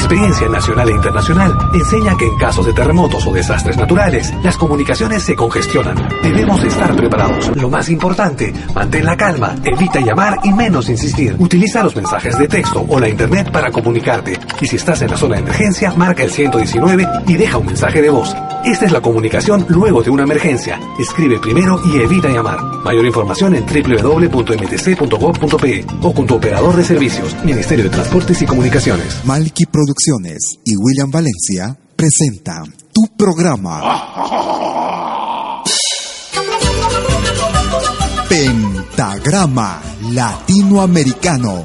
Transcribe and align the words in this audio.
experiencia 0.00 0.48
nacional 0.48 0.88
e 0.88 0.92
internacional 0.92 1.52
enseña 1.74 2.16
que 2.16 2.26
en 2.26 2.36
casos 2.38 2.64
de 2.64 2.72
terremotos 2.72 3.26
o 3.26 3.32
desastres 3.32 3.76
naturales, 3.76 4.32
las 4.42 4.56
comunicaciones 4.56 5.22
se 5.22 5.36
congestionan. 5.36 5.96
Debemos 6.22 6.64
estar 6.64 6.96
preparados. 6.96 7.54
Lo 7.54 7.68
más 7.68 7.90
importante, 7.90 8.52
mantén 8.74 9.04
la 9.04 9.16
calma, 9.16 9.56
evita 9.62 10.00
llamar 10.00 10.38
y 10.42 10.52
menos 10.52 10.88
insistir. 10.88 11.36
Utiliza 11.38 11.82
los 11.82 11.94
mensajes 11.94 12.38
de 12.38 12.48
texto 12.48 12.84
o 12.88 12.98
la 12.98 13.08
internet 13.08 13.52
para 13.52 13.70
comunicarte. 13.70 14.40
Y 14.60 14.66
si 14.66 14.76
estás 14.76 15.02
en 15.02 15.10
la 15.10 15.18
zona 15.18 15.36
de 15.36 15.42
emergencia, 15.42 15.92
marca 15.92 16.22
el 16.22 16.30
119 16.30 17.06
y 17.26 17.34
deja 17.34 17.58
un 17.58 17.66
mensaje 17.66 18.00
de 18.00 18.10
voz. 18.10 18.34
Esta 18.64 18.84
es 18.84 18.92
la 18.92 19.00
comunicación 19.00 19.64
luego 19.68 20.02
de 20.02 20.10
una 20.10 20.24
emergencia. 20.24 20.78
Escribe 20.98 21.38
primero 21.38 21.80
y 21.84 21.98
evita 21.98 22.28
llamar. 22.28 22.60
Mayor 22.84 23.06
información 23.06 23.54
en 23.54 23.64
www.mtc.gov.pe 23.64 25.06
o 26.02 26.12
con 26.12 26.26
tu 26.26 26.34
operador 26.34 26.76
de 26.76 26.84
servicios, 26.84 27.34
Ministerio 27.42 27.84
de 27.84 27.90
Transportes 27.90 28.42
y 28.42 28.46
Comunicaciones. 28.46 29.24
Malky 29.24 29.64
Producciones 29.66 30.58
y 30.64 30.76
William 30.76 31.10
Valencia 31.10 31.74
presentan 31.96 32.64
tu 32.92 33.08
programa. 33.16 33.80
Pentagrama 38.28 39.80
Latinoamericano. 40.12 41.64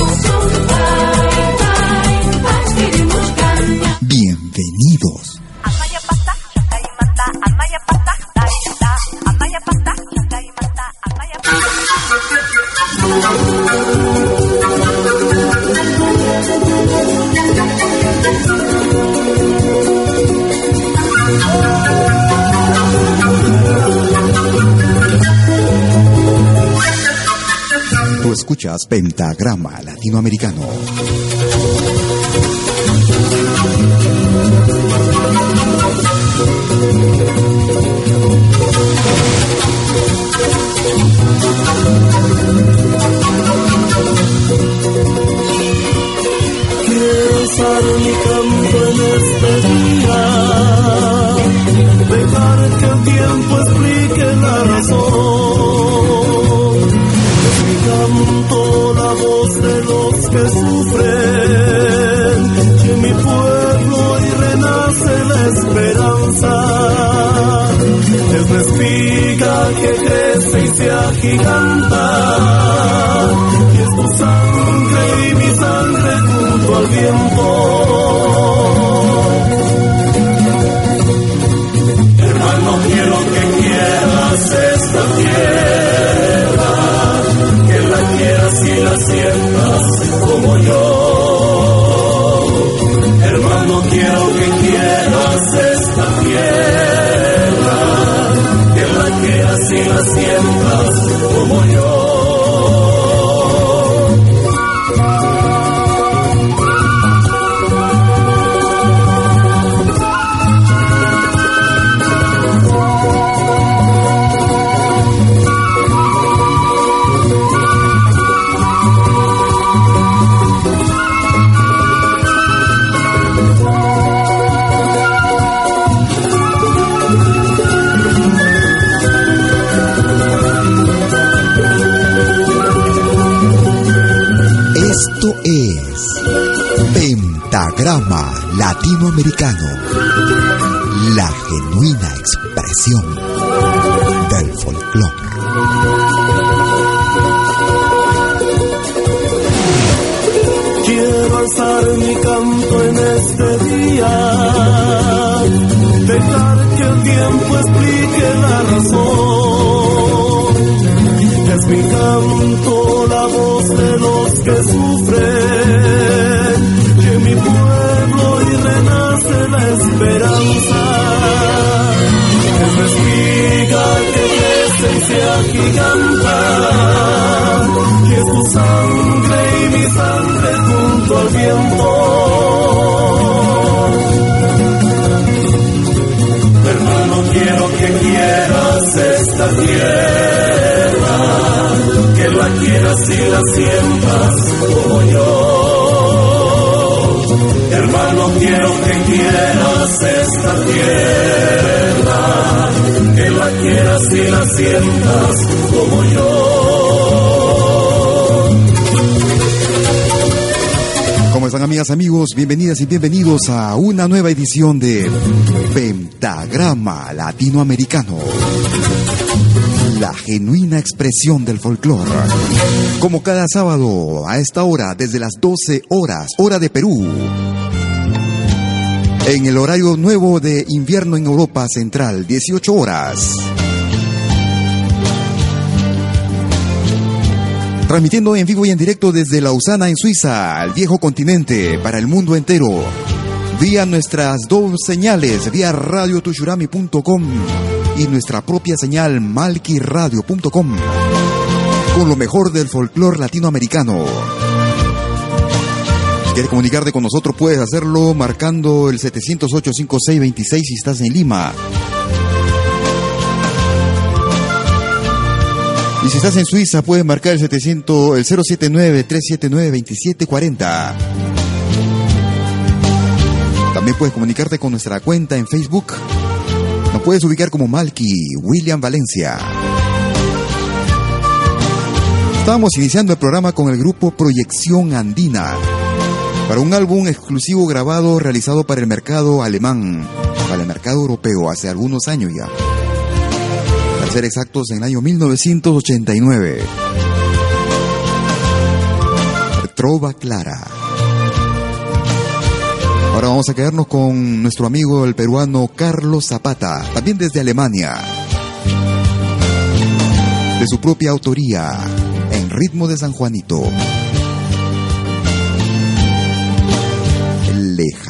Pentagrama 28.87 29.81
Latinoamericano. 29.81 31.81
Y 71.23 71.90
sientas 100.13 100.89
como 101.33 101.65
yo. 101.65 101.80
Pentagrama 137.81 138.21
Latinoamericano, 138.57 139.69
la 141.15 141.27
genuina 141.27 142.09
expresión 142.15 143.05
del 144.29 144.53
folclore. 144.59 145.21
Quiero 150.85 151.37
alzar 151.37 151.83
mi 151.97 152.15
canto 152.17 152.83
en 152.83 152.97
este 152.99 153.57
día, 153.65 154.13
dejar 156.05 156.57
que 156.75 156.83
el 156.83 157.01
tiempo 157.01 157.57
explique 157.57 158.25
la 158.41 158.57
razón. 158.73 160.11
Es 161.51 161.65
mi 161.65 161.81
canto 161.81 163.07
la 163.07 163.25
voz 163.25 163.65
de 163.69 163.97
los 163.97 164.39
que 164.39 164.55
sufren, 164.71 165.00
esperanza. 170.01 170.81
Es 172.61 172.75
espiga 172.85 173.85
que 174.13 174.23
crece 174.37 174.87
y 174.97 175.01
se 175.05 175.19
agiganta, 175.23 176.37
es 178.15 178.25
tu 178.25 178.41
sangre 178.51 179.39
y 179.61 179.69
mi 179.69 179.85
sangre 179.91 180.49
junto 180.57 181.11
al 181.17 181.29
viento. 181.29 181.89
Hermano, 186.71 187.15
quiero 187.31 187.65
que 187.77 187.87
quieras 187.99 188.95
esta 188.97 189.47
tierra, 189.49 191.17
que 192.15 192.27
la 192.29 192.47
quieras 192.59 193.09
y 193.09 193.21
la 193.29 193.41
sientas 193.53 194.35
como 194.59 195.01
yo. 195.03 195.30
Quiero 198.39 198.81
que 198.81 198.91
quieras 199.11 200.01
esta 200.01 200.65
tierra, 200.65 202.19
que 203.15 203.29
la 203.29 203.49
quieras 203.61 204.01
y 204.11 204.27
la 204.29 204.45
sientas 204.45 205.47
como 205.71 206.03
yo. 206.05 206.61
¿Cómo 211.33 211.47
están 211.47 211.63
amigas, 211.63 211.89
amigos? 211.89 212.29
Bienvenidas 212.35 212.81
y 212.81 212.85
bienvenidos 212.85 213.49
a 213.49 213.75
una 213.75 214.07
nueva 214.07 214.29
edición 214.29 214.79
de 214.79 215.09
Pentagrama 215.73 217.13
Latinoamericano. 217.13 218.19
La 219.99 220.13
genuina 220.13 220.77
expresión 220.77 221.45
del 221.45 221.59
folclore. 221.59 222.11
Como 222.99 223.23
cada 223.23 223.45
sábado, 223.51 224.27
a 224.27 224.39
esta 224.39 224.63
hora, 224.63 224.93
desde 224.95 225.19
las 225.19 225.31
12 225.39 225.83
horas, 225.89 226.27
hora 226.37 226.59
de 226.59 226.69
Perú. 226.69 227.07
En 229.27 229.45
el 229.45 229.57
horario 229.57 229.95
nuevo 229.97 230.39
de 230.39 230.65
invierno 230.67 231.15
en 231.15 231.25
Europa 231.25 231.67
Central, 231.69 232.25
18 232.25 232.73
horas. 232.73 233.37
Transmitiendo 237.87 238.35
en 238.35 238.47
vivo 238.47 238.65
y 238.65 238.71
en 238.71 238.77
directo 238.77 239.11
desde 239.11 239.39
Lausana, 239.39 239.89
en 239.89 239.95
Suiza, 239.95 240.63
el 240.63 240.71
viejo 240.71 240.97
continente, 240.97 241.77
para 241.79 241.99
el 241.99 242.07
mundo 242.07 242.35
entero. 242.35 242.83
Vía 243.59 243.85
nuestras 243.85 244.41
dos 244.49 244.73
señales, 244.85 245.51
vía 245.51 245.71
radiotushurami.com 245.71 247.23
y 247.97 248.07
nuestra 248.07 248.41
propia 248.41 248.75
señal 248.75 249.21
malquiradio.com. 249.21 250.75
Con 251.95 252.09
lo 252.09 252.15
mejor 252.15 252.51
del 252.51 252.67
folclore 252.67 253.19
latinoamericano. 253.19 254.50
Si 256.31 256.35
quieres 256.35 256.49
comunicarte 256.49 256.93
con 256.93 257.03
nosotros, 257.03 257.35
puedes 257.37 257.59
hacerlo 257.59 258.13
marcando 258.13 258.89
el 258.89 258.99
708-5626 258.99 260.61
si 260.63 260.75
estás 260.75 261.01
en 261.01 261.11
Lima. 261.11 261.51
Y 266.05 266.09
si 266.09 266.15
estás 266.15 266.37
en 266.37 266.45
Suiza, 266.45 266.83
puedes 266.83 267.03
marcar 267.03 267.33
el 267.33 267.39
700, 267.39 268.17
el 268.17 268.23
079-379-2740. 268.23 270.93
También 273.73 273.97
puedes 273.97 274.13
comunicarte 274.13 274.57
con 274.57 274.71
nuestra 274.71 275.01
cuenta 275.01 275.35
en 275.35 275.45
Facebook. 275.45 275.91
Nos 276.93 277.01
puedes 277.01 277.25
ubicar 277.25 277.49
como 277.49 277.67
Malky 277.67 278.37
William 278.41 278.79
Valencia. 278.79 279.37
Estamos 282.39 282.69
iniciando 282.77 283.11
el 283.11 283.19
programa 283.19 283.51
con 283.51 283.69
el 283.69 283.77
grupo 283.77 284.11
Proyección 284.11 284.93
Andina 284.93 285.57
para 286.51 286.59
un 286.59 286.73
álbum 286.73 287.07
exclusivo 287.07 287.65
grabado 287.65 288.19
realizado 288.19 288.65
para 288.65 288.81
el 288.81 288.87
mercado 288.87 289.41
alemán, 289.41 290.05
para 290.49 290.61
el 290.61 290.67
mercado 290.67 290.99
europeo 290.99 291.49
hace 291.49 291.69
algunos 291.69 292.09
años 292.09 292.33
ya 292.35 292.45
ser 294.11 294.25
exactos, 294.25 294.69
en 294.71 294.79
el 294.79 294.83
año 294.83 294.99
1989. 294.99 296.59
Trova 299.73 300.11
Clara. 300.11 300.59
Ahora 303.13 303.29
vamos 303.29 303.47
a 303.47 303.53
quedarnos 303.53 303.87
con 303.87 304.43
nuestro 304.43 304.65
amigo 304.65 305.05
el 305.05 305.15
peruano 305.15 305.71
Carlos 305.73 306.25
Zapata, 306.27 306.83
también 306.93 307.17
desde 307.17 307.39
Alemania. 307.39 307.95
De 310.59 310.67
su 310.67 310.81
propia 310.81 311.11
autoría, 311.11 311.79
en 312.33 312.49
ritmo 312.49 312.89
de 312.89 312.97
San 312.97 313.13
Juanito. 313.13 313.63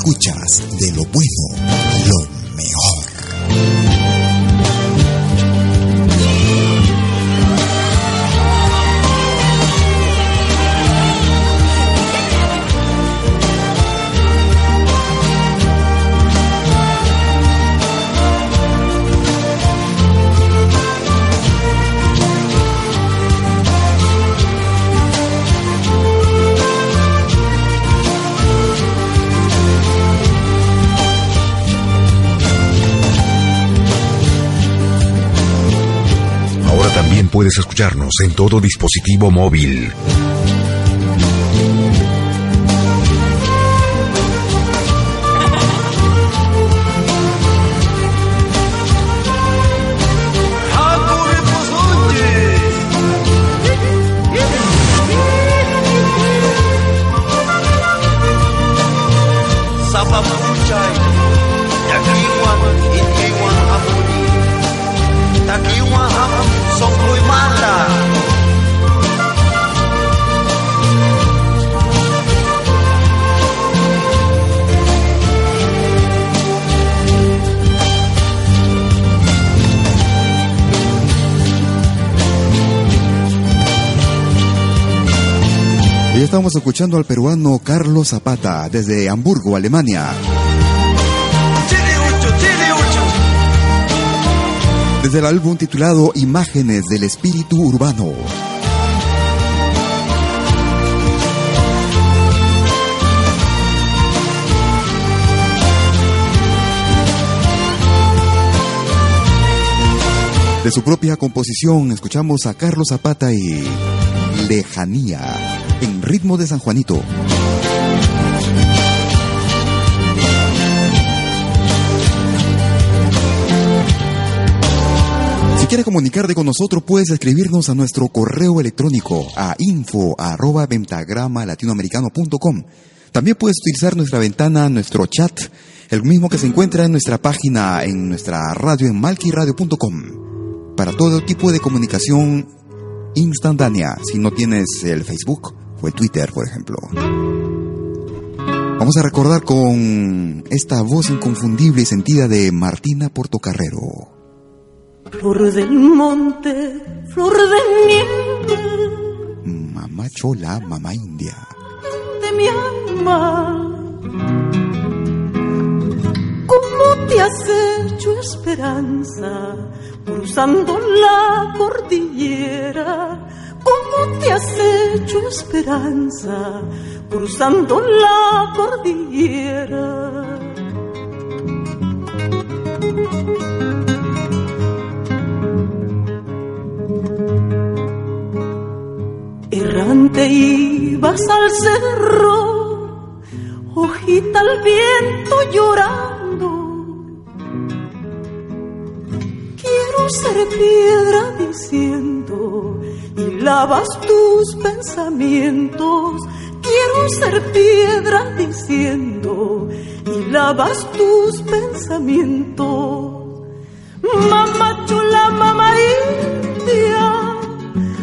escuchas 0.00 0.62
de 0.80 0.92
lo 0.92 1.04
bueno, 1.04 1.39
puedes 37.40 37.56
escucharnos 37.56 38.12
en 38.22 38.32
todo 38.34 38.60
dispositivo 38.60 39.30
móvil. 39.30 39.90
Estamos 86.30 86.54
escuchando 86.54 86.96
al 86.96 87.04
peruano 87.04 87.58
Carlos 87.58 88.10
Zapata 88.10 88.68
desde 88.68 89.08
Hamburgo, 89.08 89.56
Alemania. 89.56 90.12
Desde 95.02 95.18
el 95.18 95.26
álbum 95.26 95.56
titulado 95.56 96.12
Imágenes 96.14 96.84
del 96.84 97.02
Espíritu 97.02 97.60
Urbano. 97.60 98.12
De 110.62 110.70
su 110.70 110.82
propia 110.82 111.16
composición 111.16 111.90
escuchamos 111.90 112.46
a 112.46 112.54
Carlos 112.54 112.86
Zapata 112.88 113.32
y 113.32 113.64
Lejanía 114.50 115.20
en 115.80 116.02
ritmo 116.02 116.36
de 116.36 116.44
San 116.44 116.58
Juanito. 116.58 117.00
Si 125.60 125.66
quieres 125.66 125.84
comunicarte 125.84 126.34
con 126.34 126.46
nosotros, 126.46 126.82
puedes 126.84 127.10
escribirnos 127.10 127.68
a 127.68 127.76
nuestro 127.76 128.08
correo 128.08 128.60
electrónico 128.60 129.24
a 129.36 129.54
info 129.58 130.16
arroba 130.18 130.66
latinoamericano.com. 130.66 132.64
También 133.12 133.36
puedes 133.36 133.58
utilizar 133.60 133.96
nuestra 133.96 134.18
ventana, 134.18 134.68
nuestro 134.68 135.06
chat, 135.06 135.42
el 135.90 136.02
mismo 136.02 136.28
que 136.28 136.38
se 136.38 136.48
encuentra 136.48 136.86
en 136.86 136.90
nuestra 136.90 137.18
página, 137.18 137.84
en 137.84 138.08
nuestra 138.08 138.52
radio 138.54 138.88
en 138.88 139.00
malquiradio.com. 139.00 140.74
Para 140.76 140.92
todo 140.92 141.24
tipo 141.24 141.52
de 141.52 141.60
comunicación 141.60 142.59
instantánea, 143.14 143.96
si 144.04 144.18
no 144.18 144.30
tienes 144.30 144.66
el 144.84 145.04
Facebook 145.04 145.54
fue 145.80 145.92
Twitter, 145.92 146.30
por 146.32 146.46
ejemplo. 146.46 146.76
Vamos 148.78 148.96
a 148.96 149.02
recordar 149.02 149.44
con 149.44 150.44
esta 150.50 150.82
voz 150.82 151.10
inconfundible 151.10 151.82
y 151.82 151.86
sentida 151.86 152.28
de 152.28 152.50
Martina 152.52 153.08
Portocarrero. 153.08 153.80
Flor 155.10 155.52
del 155.52 155.70
monte, 155.70 157.04
flor 157.12 157.32
de 157.36 157.86
nieve. 157.86 158.58
Mamá 159.44 160.06
chola, 160.08 160.60
mamá 160.60 160.94
india. 160.94 161.36
De 162.22 162.36
mi 162.36 162.46
alma. 162.46 163.66
¿Cómo 166.46 167.06
te 167.08 167.20
has 167.20 167.48
hecho 167.86 168.18
esperanza? 168.20 169.56
Cruzando 170.04 170.78
la 170.78 171.54
cordillera. 171.56 173.26
¿Cómo 173.62 174.18
te 174.18 174.32
has 174.32 174.58
hecho 174.58 175.28
esperanza 175.28 176.62
cruzando 177.10 177.80
la 177.80 178.52
cordillera? 178.56 180.38
Errante 189.52 190.26
ibas 190.26 191.20
al 191.28 191.50
cerro, 191.50 193.20
hojita 193.74 194.40
al 194.40 194.62
viento 194.62 195.36
llorando. 195.52 196.19
Ser 200.10 200.48
piedra 200.48 201.36
diciendo 201.38 202.80
y 203.16 203.40
lavas 203.42 203.88
tus 204.00 204.56
pensamientos. 204.56 206.22
Quiero 206.62 207.08
ser 207.08 207.52
piedra 207.52 208.34
diciendo 208.36 209.68
y 210.06 210.30
lavas 210.30 210.86
tus 210.92 211.42
pensamientos. 211.42 213.20
Mamá 214.30 214.84
chula, 214.86 215.30
mamá 215.30 215.72
india, 215.76 217.36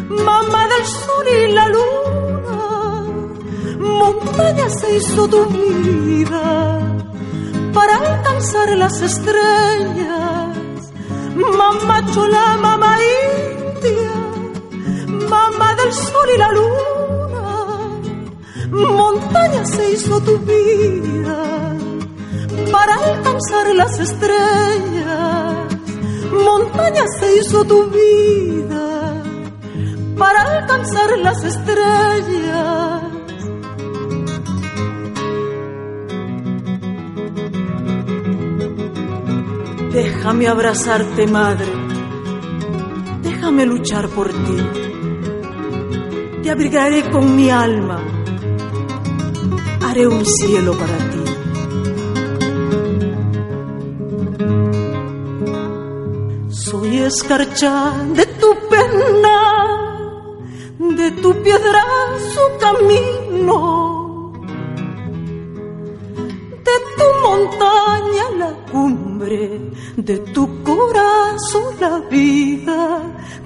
mamá 0.08 0.68
del 0.68 0.86
sol 0.86 1.26
y 1.28 1.52
la 1.52 1.68
luna, 1.68 3.04
montaña 3.78 4.70
se 4.70 4.96
hizo 4.96 5.28
tu 5.28 5.44
vida 5.46 6.78
para 7.74 7.96
alcanzar 7.96 8.76
las 8.76 9.02
estrellas. 9.02 10.37
Mamá 11.38 11.98
chula, 12.12 12.56
mamá 12.60 12.92
india, 13.00 14.14
mamá 15.30 15.74
del 15.76 15.92
sol 15.92 16.28
y 16.34 16.38
la 16.38 16.50
luna, 16.52 17.46
montaña 18.70 19.64
se 19.64 19.92
hizo 19.92 20.20
tu 20.20 20.38
vida 20.38 21.76
para 22.72 22.94
alcanzar 22.94 23.74
las 23.74 23.98
estrellas 23.98 25.68
montaña 26.32 27.04
se 27.18 27.36
hizo 27.36 27.64
tu 27.64 27.84
vida 27.90 29.22
para 30.16 30.40
alcanzar 30.42 31.18
las 31.18 31.44
estrellas. 31.44 32.97
Déjame 40.18 40.48
abrazarte, 40.48 41.28
madre. 41.28 41.72
Déjame 43.22 43.64
luchar 43.64 44.08
por 44.08 44.28
ti. 44.28 44.56
Te 46.42 46.50
abrigaré 46.50 47.08
con 47.08 47.36
mi 47.36 47.48
alma. 47.50 48.02
Haré 49.80 50.08
un 50.08 50.26
cielo 50.26 50.72
para 50.72 50.98
ti. 50.98 51.24
Soy 56.50 56.98
escarcha 56.98 57.92
de 58.12 58.26
tu 58.26 58.56
pena, 58.68 59.96
de 60.80 61.12
tu 61.12 61.32
piedra 61.44 61.84
su 62.34 62.40
camino, 62.58 63.97
de 69.28 70.18
tu 70.32 70.62
corazón 70.62 71.74
la 71.80 71.98
vida, 72.10 73.02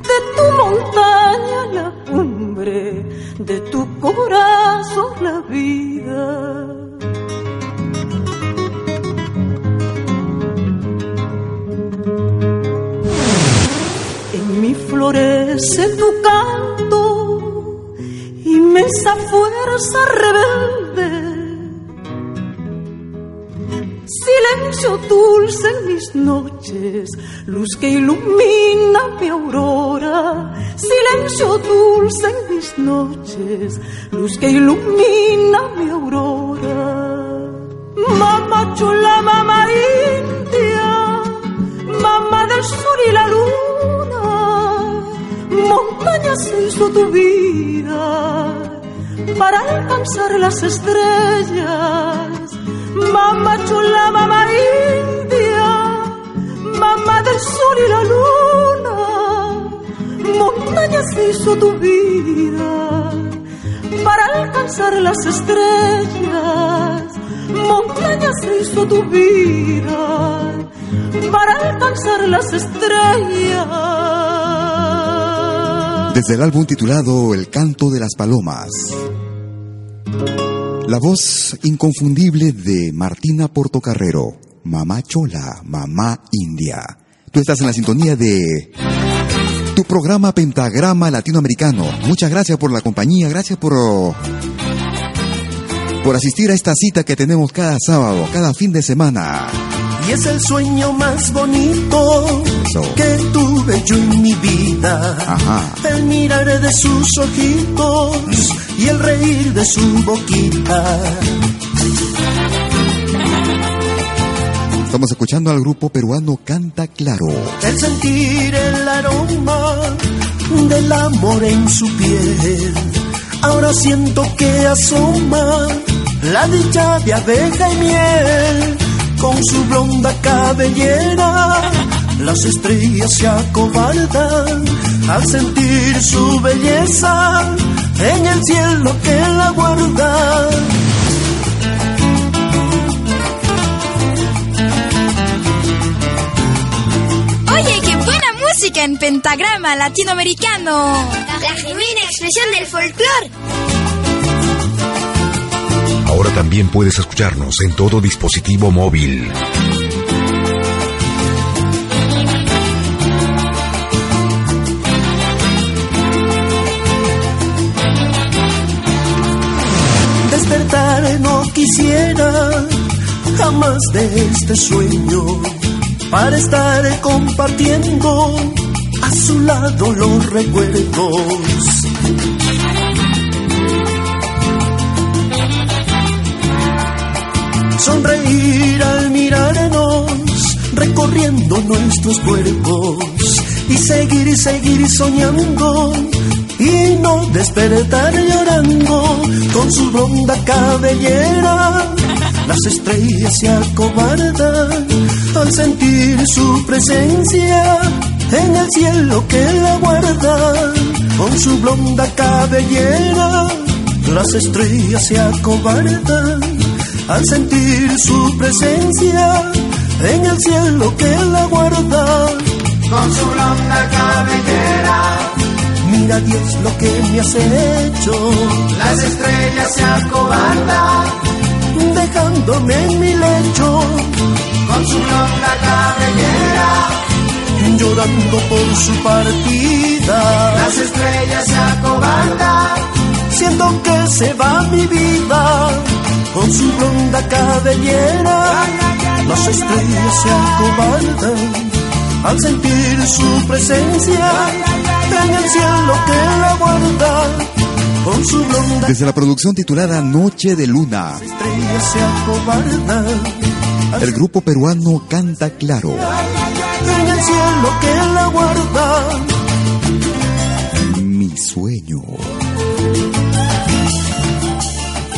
de 0.08 0.16
tu 0.36 0.44
montaña 0.62 1.66
la 1.72 2.04
cumbre, 2.08 3.04
de 3.38 3.60
tu 3.72 3.98
corazón 3.98 5.12
la 5.20 5.40
vida. 5.40 6.68
En 14.34 14.60
mí 14.60 14.74
florece 14.74 15.96
tu 15.96 16.06
canto, 16.22 17.94
inmensa 18.44 19.16
fuerza 19.16 19.98
rebelde. 20.14 20.81
Silencio 24.52 24.99
dulce 25.09 25.66
en 25.66 25.87
mis 25.87 26.14
noches, 26.14 27.09
luz 27.47 27.68
que 27.80 27.88
ilumina 27.88 29.00
mi 29.18 29.28
aurora. 29.28 30.52
Silencio 30.76 31.59
dulce 31.59 32.26
en 32.26 32.54
mis 32.54 32.78
noches, 32.78 33.80
luz 34.11 34.37
que 34.38 34.50
ilumina 34.50 35.61
mi 35.76 35.88
aurora. 35.88 37.49
Mamá 38.18 38.75
chula, 38.75 39.23
mamá 39.23 39.66
india, 39.71 41.23
mamá 42.02 42.47
del 42.47 42.62
sur 42.62 42.99
y 43.09 43.12
la 43.12 43.26
luna, 43.28 44.23
montaña 45.71 46.37
se 46.37 46.66
hizo 46.66 46.90
tu 46.90 47.11
vida 47.11 48.52
para 49.38 49.61
alcanzar 49.61 50.38
las 50.38 50.62
estrellas. 50.62 52.41
Mamá 53.11 53.56
chula, 53.66 54.11
mamá 54.12 54.47
india, 54.52 55.71
mamá 56.78 57.23
del 57.23 57.38
sol 57.40 57.76
y 57.85 57.88
la 57.94 58.02
luna, 58.12 58.97
montaña 60.38 61.02
se 61.12 61.30
hizo 61.30 61.56
tu 61.56 61.73
vida 61.78 63.11
para 64.04 64.25
alcanzar 64.42 64.92
las 65.02 65.26
estrellas. 65.26 67.02
Montaña 67.50 68.30
se 68.40 68.61
hizo 68.61 68.87
tu 68.87 69.02
vida 69.04 70.40
para 71.30 71.71
alcanzar 71.71 72.28
las 72.28 72.52
estrellas. 72.52 73.66
Desde 76.14 76.35
el 76.35 76.42
álbum 76.42 76.66
titulado 76.66 77.35
El 77.35 77.49
canto 77.49 77.90
de 77.90 78.00
las 78.00 78.14
palomas. 78.16 78.71
La 80.92 80.99
voz 80.99 81.56
inconfundible 81.62 82.52
de 82.52 82.92
Martina 82.92 83.49
Portocarrero, 83.49 84.38
Mamá 84.64 85.00
Chola, 85.00 85.62
Mamá 85.64 86.22
India. 86.32 86.82
Tú 87.30 87.40
estás 87.40 87.58
en 87.61 87.66
la 87.68 87.72
sintonía 87.72 88.14
de 88.14 88.70
tu 89.75 89.84
programa 89.84 90.34
Pentagrama 90.34 91.11
Latinoamericano. 91.11 91.87
Muchas 92.06 92.30
gracias 92.30 92.58
por 92.58 92.70
la 92.70 92.82
compañía, 92.82 93.30
gracias 93.30 93.58
por 93.58 93.72
por 96.04 96.14
asistir 96.14 96.50
a 96.50 96.54
esta 96.54 96.75
cita 96.75 97.04
que 97.04 97.16
tenemos 97.16 97.52
cada 97.52 97.78
sábado, 97.80 98.28
cada 98.30 98.52
fin 98.52 98.70
de 98.70 98.82
semana. 98.82 99.49
Y 100.09 100.12
es 100.12 100.26
el 100.26 100.40
sueño 100.40 100.92
más 100.92 101.32
bonito 101.32 102.42
que 102.97 103.04
tuve 103.32 103.82
yo 103.87 103.94
en 103.97 104.23
mi 104.23 104.35
vida. 104.35 105.16
Ajá. 105.26 105.75
El 105.88 106.04
mirar 106.04 106.61
de 106.61 106.73
sus 106.73 107.09
ojitos 107.18 108.16
y 108.78 108.88
el 108.88 108.99
reír 108.99 109.52
de 109.52 109.64
su 109.64 110.02
boquita. 110.04 111.00
Estamos 114.85 115.11
escuchando 115.11 115.50
al 115.50 115.61
grupo 115.61 115.88
peruano 115.88 116.38
Canta 116.44 116.87
Claro. 116.87 117.26
El 117.62 117.80
sentir 117.80 118.54
el 118.54 118.88
aroma 118.88 119.97
del 120.68 120.92
amor 120.92 121.42
en 121.44 121.68
su 121.68 121.87
piel. 121.97 122.75
Ahora 123.40 123.73
siento 123.73 124.23
que 124.37 124.66
asoma 124.66 125.68
la 126.23 126.47
dicha 126.47 126.99
de 127.00 127.14
abeja 127.14 127.73
y 127.73 127.76
miel. 127.76 128.91
Con 129.23 129.45
su 129.45 129.64
blonda 129.67 130.12
cabellera, 130.21 131.71
las 132.19 132.45
estrellas 132.45 133.09
se 133.14 133.29
acobardan 133.29 134.64
al 135.09 135.26
sentir 135.29 136.02
su 136.02 136.41
belleza 136.41 137.55
en 138.00 138.26
el 138.26 138.41
cielo 138.43 138.97
que 139.00 139.21
la 139.21 139.50
guarda. 139.50 140.50
Oye, 147.55 147.81
qué 147.87 147.97
buena 147.99 148.33
música 148.41 148.83
en 148.83 148.97
pentagrama 148.97 149.76
latinoamericano. 149.76 150.95
La 151.41 151.55
genuina 151.62 152.00
expresión 152.11 152.50
del 152.59 152.67
folclore. 152.67 153.62
Ahora 156.12 156.31
también 156.35 156.69
puedes 156.69 156.99
escucharnos 156.99 157.54
en 157.66 157.75
todo 157.75 157.99
dispositivo 157.99 158.71
móvil. 158.71 159.33
Despertar 170.31 171.21
no 171.21 171.42
quisiera 171.54 172.66
jamás 173.38 173.78
de 173.95 174.26
este 174.26 174.54
sueño. 174.54 175.25
para 176.11 176.37
estar 176.37 177.00
compartiendo 177.00 178.37
a 179.02 179.11
su 179.12 179.40
lado 179.40 179.92
los 179.92 180.31
recuerdos. 180.31 181.83
Sonreír 187.84 188.80
al 188.80 189.10
mirarnos, 189.10 190.56
recorriendo 190.72 191.60
nuestros 191.62 192.20
cuerpos 192.20 192.96
y 193.68 193.76
seguir 193.76 194.28
y 194.28 194.36
seguir 194.36 194.88
soñando 194.88 195.92
y 196.60 196.96
no 197.00 197.26
despertar 197.32 198.14
llorando 198.14 199.20
con 199.52 199.72
su 199.72 199.90
blonda 199.90 200.36
cabellera. 200.44 201.92
Las 202.46 202.64
estrellas 202.66 203.32
se 203.40 203.48
acobardan 203.48 204.86
al 205.34 205.52
sentir 205.52 206.20
su 206.32 206.64
presencia 206.64 207.80
en 208.30 208.56
el 208.56 208.66
cielo 208.76 209.26
que 209.26 209.44
la 209.54 209.76
guarda 209.78 210.72
con 211.18 211.36
su 211.36 211.58
blonda 211.58 212.06
cabellera. 212.14 213.48
Las 214.14 214.34
estrellas 214.34 215.04
se 215.04 215.18
acobardan 215.18 216.72
al 217.09 217.25
sentir 217.25 217.94
su 217.99 218.37
presencia 218.38 219.52
en 220.00 220.26
el 220.26 220.38
cielo 220.38 220.97
que 220.97 221.16
la 221.32 221.44
guarda 221.47 222.26
con 222.90 223.12
su 223.12 223.26
blonda 223.26 223.90
cabellera. 223.90 225.00
Mira 225.90 226.21
Dios 226.21 226.54
lo 226.64 226.78
que 226.78 226.90
me 227.12 227.21
has 227.21 227.35
hecho. 227.35 228.12
Las 228.78 229.02
estrellas 229.02 229.75
se 229.75 229.85
acobardan 229.85 231.04
dejándome 231.94 232.75
en 232.75 233.00
mi 233.00 233.14
lecho 233.14 233.80
con 234.68 234.87
su 234.87 234.97
blonda 234.97 235.52
cabellera 235.66 236.92
llorando 237.82 238.38
por 238.49 238.76
su 238.76 238.94
partida. 239.02 240.54
Las 240.54 240.76
estrellas 240.78 241.44
se 241.47 241.56
acobardan, 241.56 242.72
siento 243.42 243.82
que 243.82 244.06
se 244.08 244.32
va 244.34 244.62
mi 244.70 244.87
vida 244.87 245.68
con 246.34 246.52
su 246.52 246.72
blonda 246.76 247.28
cabellera. 247.28 248.64
Las 249.28 249.46
estrellas 249.49 250.14
se 250.22 250.30
acobardan 250.30 251.38
al 252.25 252.40
sentir 252.40 253.06
su 253.06 253.46
presencia 253.49 254.30
en 255.25 255.34
el 255.34 255.50
cielo 255.50 255.94
que 256.06 256.40
la 256.40 256.56
guarda. 256.58 257.22
Con 258.04 258.25
su 258.25 258.44
blonda 258.44 258.88
Desde 258.88 259.06
la 259.06 259.12
producción 259.14 259.54
titulada 259.54 260.00
Noche 260.00 260.56
de 260.56 260.66
Luna, 260.66 261.12
estrellas 261.20 261.84
se 261.92 262.00
acobardan 262.02 263.06
el 264.00 264.12
grupo 264.12 264.40
peruano 264.40 265.02
Canta 265.08 265.50
Claro. 265.50 265.90
en 265.90 267.06
el 267.08 267.20
cielo 267.22 267.68
que 267.80 267.94
la 268.14 268.26
guarda. 268.28 269.31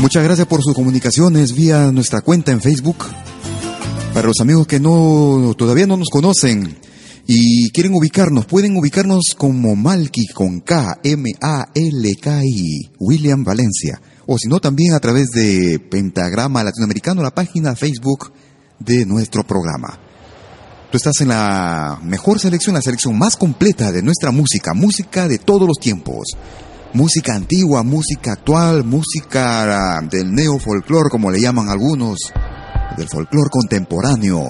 Muchas 0.04 0.22
gracias 0.22 0.46
por 0.46 0.62
sus 0.62 0.74
comunicaciones 0.74 1.54
vía 1.54 1.90
nuestra 1.90 2.20
cuenta 2.20 2.52
en 2.52 2.60
Facebook. 2.60 3.06
Para 4.12 4.26
los 4.26 4.38
amigos 4.38 4.66
que 4.66 4.78
no 4.78 5.54
todavía 5.56 5.86
no 5.86 5.96
nos 5.96 6.10
conocen 6.10 6.76
y 7.26 7.70
quieren 7.70 7.94
ubicarnos, 7.94 8.44
pueden 8.44 8.76
ubicarnos 8.76 9.34
como 9.34 9.74
Malky 9.74 10.26
con 10.26 10.60
K 10.60 10.98
M 11.02 11.32
A 11.40 11.68
L 11.74 12.16
K 12.16 12.44
I 12.44 12.90
William 12.98 13.44
Valencia 13.44 13.98
o 14.26 14.36
si 14.36 14.46
no 14.46 14.60
también 14.60 14.92
a 14.92 15.00
través 15.00 15.30
de 15.30 15.78
Pentagrama 15.78 16.62
Latinoamericano 16.62 17.22
la 17.22 17.34
página 17.34 17.74
Facebook 17.74 18.30
de 18.78 19.06
nuestro 19.06 19.42
programa. 19.46 19.98
Tú 20.90 20.98
estás 20.98 21.18
en 21.22 21.28
la 21.28 21.98
mejor 22.04 22.38
selección, 22.38 22.74
la 22.74 22.82
selección 22.82 23.16
más 23.16 23.38
completa 23.38 23.90
de 23.90 24.02
nuestra 24.02 24.32
música, 24.32 24.74
música 24.74 25.28
de 25.28 25.38
todos 25.38 25.66
los 25.66 25.78
tiempos. 25.78 26.26
Música 26.94 27.34
antigua, 27.34 27.82
música 27.82 28.34
actual, 28.34 28.84
música 28.84 29.96
ah, 29.96 30.00
del 30.00 30.32
neofolclor, 30.32 31.10
como 31.10 31.28
le 31.28 31.40
llaman 31.40 31.68
algunos, 31.68 32.32
del 32.96 33.08
folclor 33.08 33.50
contemporáneo. 33.50 34.44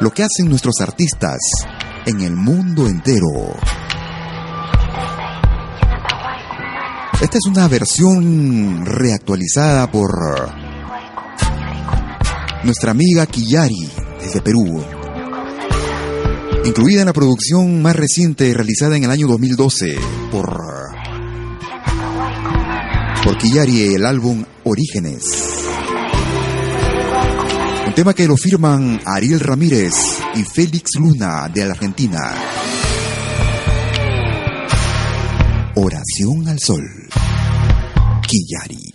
Lo 0.00 0.10
que 0.10 0.22
hacen 0.22 0.48
nuestros 0.48 0.80
artistas 0.80 1.38
en 2.06 2.22
el 2.22 2.34
mundo 2.34 2.86
entero. 2.86 3.54
Esta 7.20 7.36
es 7.36 7.44
una 7.46 7.68
versión 7.68 8.86
reactualizada 8.86 9.90
por 9.90 10.10
nuestra 12.64 12.92
amiga 12.92 13.26
Kiyari 13.26 13.90
desde 14.22 14.40
Perú 14.40 14.82
incluida 16.64 17.00
en 17.00 17.06
la 17.06 17.12
producción 17.12 17.82
más 17.82 17.94
reciente 17.94 18.54
realizada 18.54 18.96
en 18.96 19.04
el 19.04 19.10
año 19.10 19.26
2012 19.26 19.98
por 20.30 20.93
por 23.24 23.38
Kiyari 23.38 23.94
el 23.94 24.04
álbum 24.04 24.44
Orígenes. 24.64 25.24
Un 27.86 27.94
tema 27.94 28.12
que 28.12 28.26
lo 28.26 28.36
firman 28.36 29.00
Ariel 29.06 29.40
Ramírez 29.40 29.94
y 30.34 30.42
Félix 30.44 30.90
Luna 30.98 31.48
de 31.48 31.64
la 31.64 31.72
Argentina. 31.72 32.34
Oración 35.74 36.48
al 36.48 36.58
Sol. 36.58 36.84
Kiyari. 38.26 38.92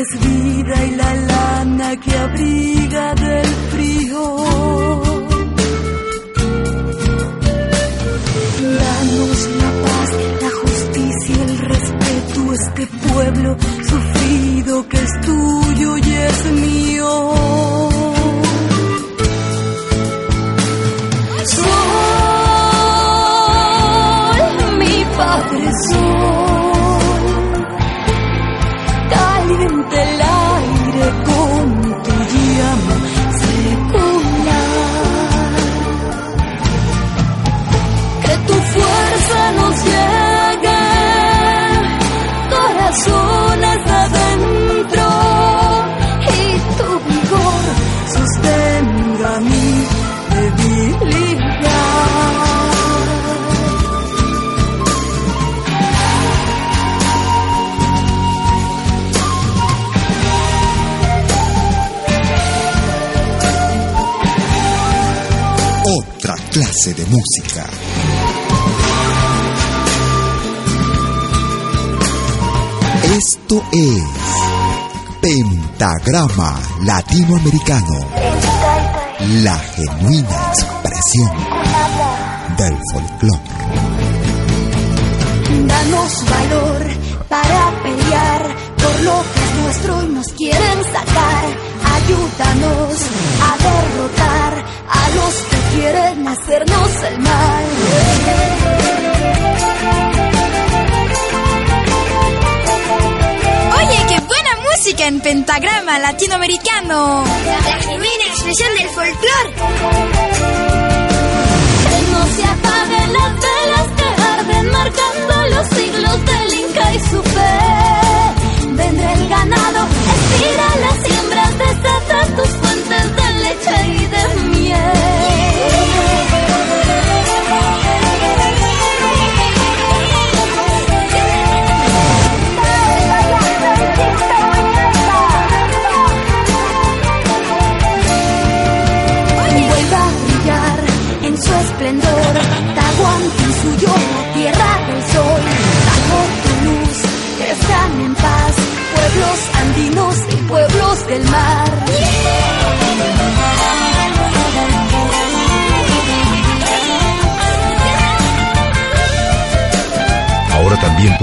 Es 0.00 0.20
vida 0.20 0.84
y 0.84 0.90
la 0.96 1.14
lana 1.14 1.96
que 1.96 2.12
abriga 2.16 3.14
del 3.14 3.46
frío. 3.72 4.36
Danos 8.78 9.38
la 9.60 9.70
paz, 9.82 9.95
Latinoamericano. 76.84 77.94
La 79.42 79.58
genuina 79.58 80.52
expresión 80.52 81.30
del 82.58 82.78
folclore. 82.92 83.40
danos 85.66 86.24
valor 86.30 86.86
para 87.28 87.82
pelear 87.82 88.42
por 88.76 89.00
lo 89.00 89.22
que 89.32 89.44
es 89.44 89.54
nuestro 89.62 90.02
y 90.04 90.08
nos 90.08 90.28
quieren 90.28 90.84
sacar. 90.84 91.44
Ayúdanos 91.96 93.00
a 93.42 93.56
derrotar 93.62 94.64
a 94.88 95.08
los 95.16 95.34
que 95.34 95.58
quieren 95.76 96.28
hacernos 96.28 97.02
el 97.10 97.18
mal. 97.20 98.95
En 104.98 105.20
pentagrama 105.20 105.98
latinoamericano. 105.98 107.24
La 107.44 107.78
genuina 107.80 108.24
expresión 108.28 108.74
del 108.74 108.88
folclore. 108.88 109.50
Que 111.88 112.12
no 112.12 112.26
se 112.26 112.44
apaguen 112.44 113.12
las 113.12 113.32
velas 113.34 113.86
que 113.96 114.22
arden 114.22 114.70
marcando 114.70 115.46
los 115.54 115.68
siglos 115.68 116.24
del 116.24 116.54
Inca 116.54 116.94
y 116.94 116.98
su 116.98 117.22
fe. 117.22 118.74
Vendrá 118.74 119.12
el 119.12 119.28
ganado, 119.28 119.86
estira 120.14 120.68
las 120.80 120.96
siembras, 121.06 121.58
desata 121.58 122.26
tus 122.36 122.48
fuentes 122.48 123.16
de 123.16 123.32
leche 123.42 123.76
y 123.88 124.06
de 124.06 124.22
miel. 124.50 125.15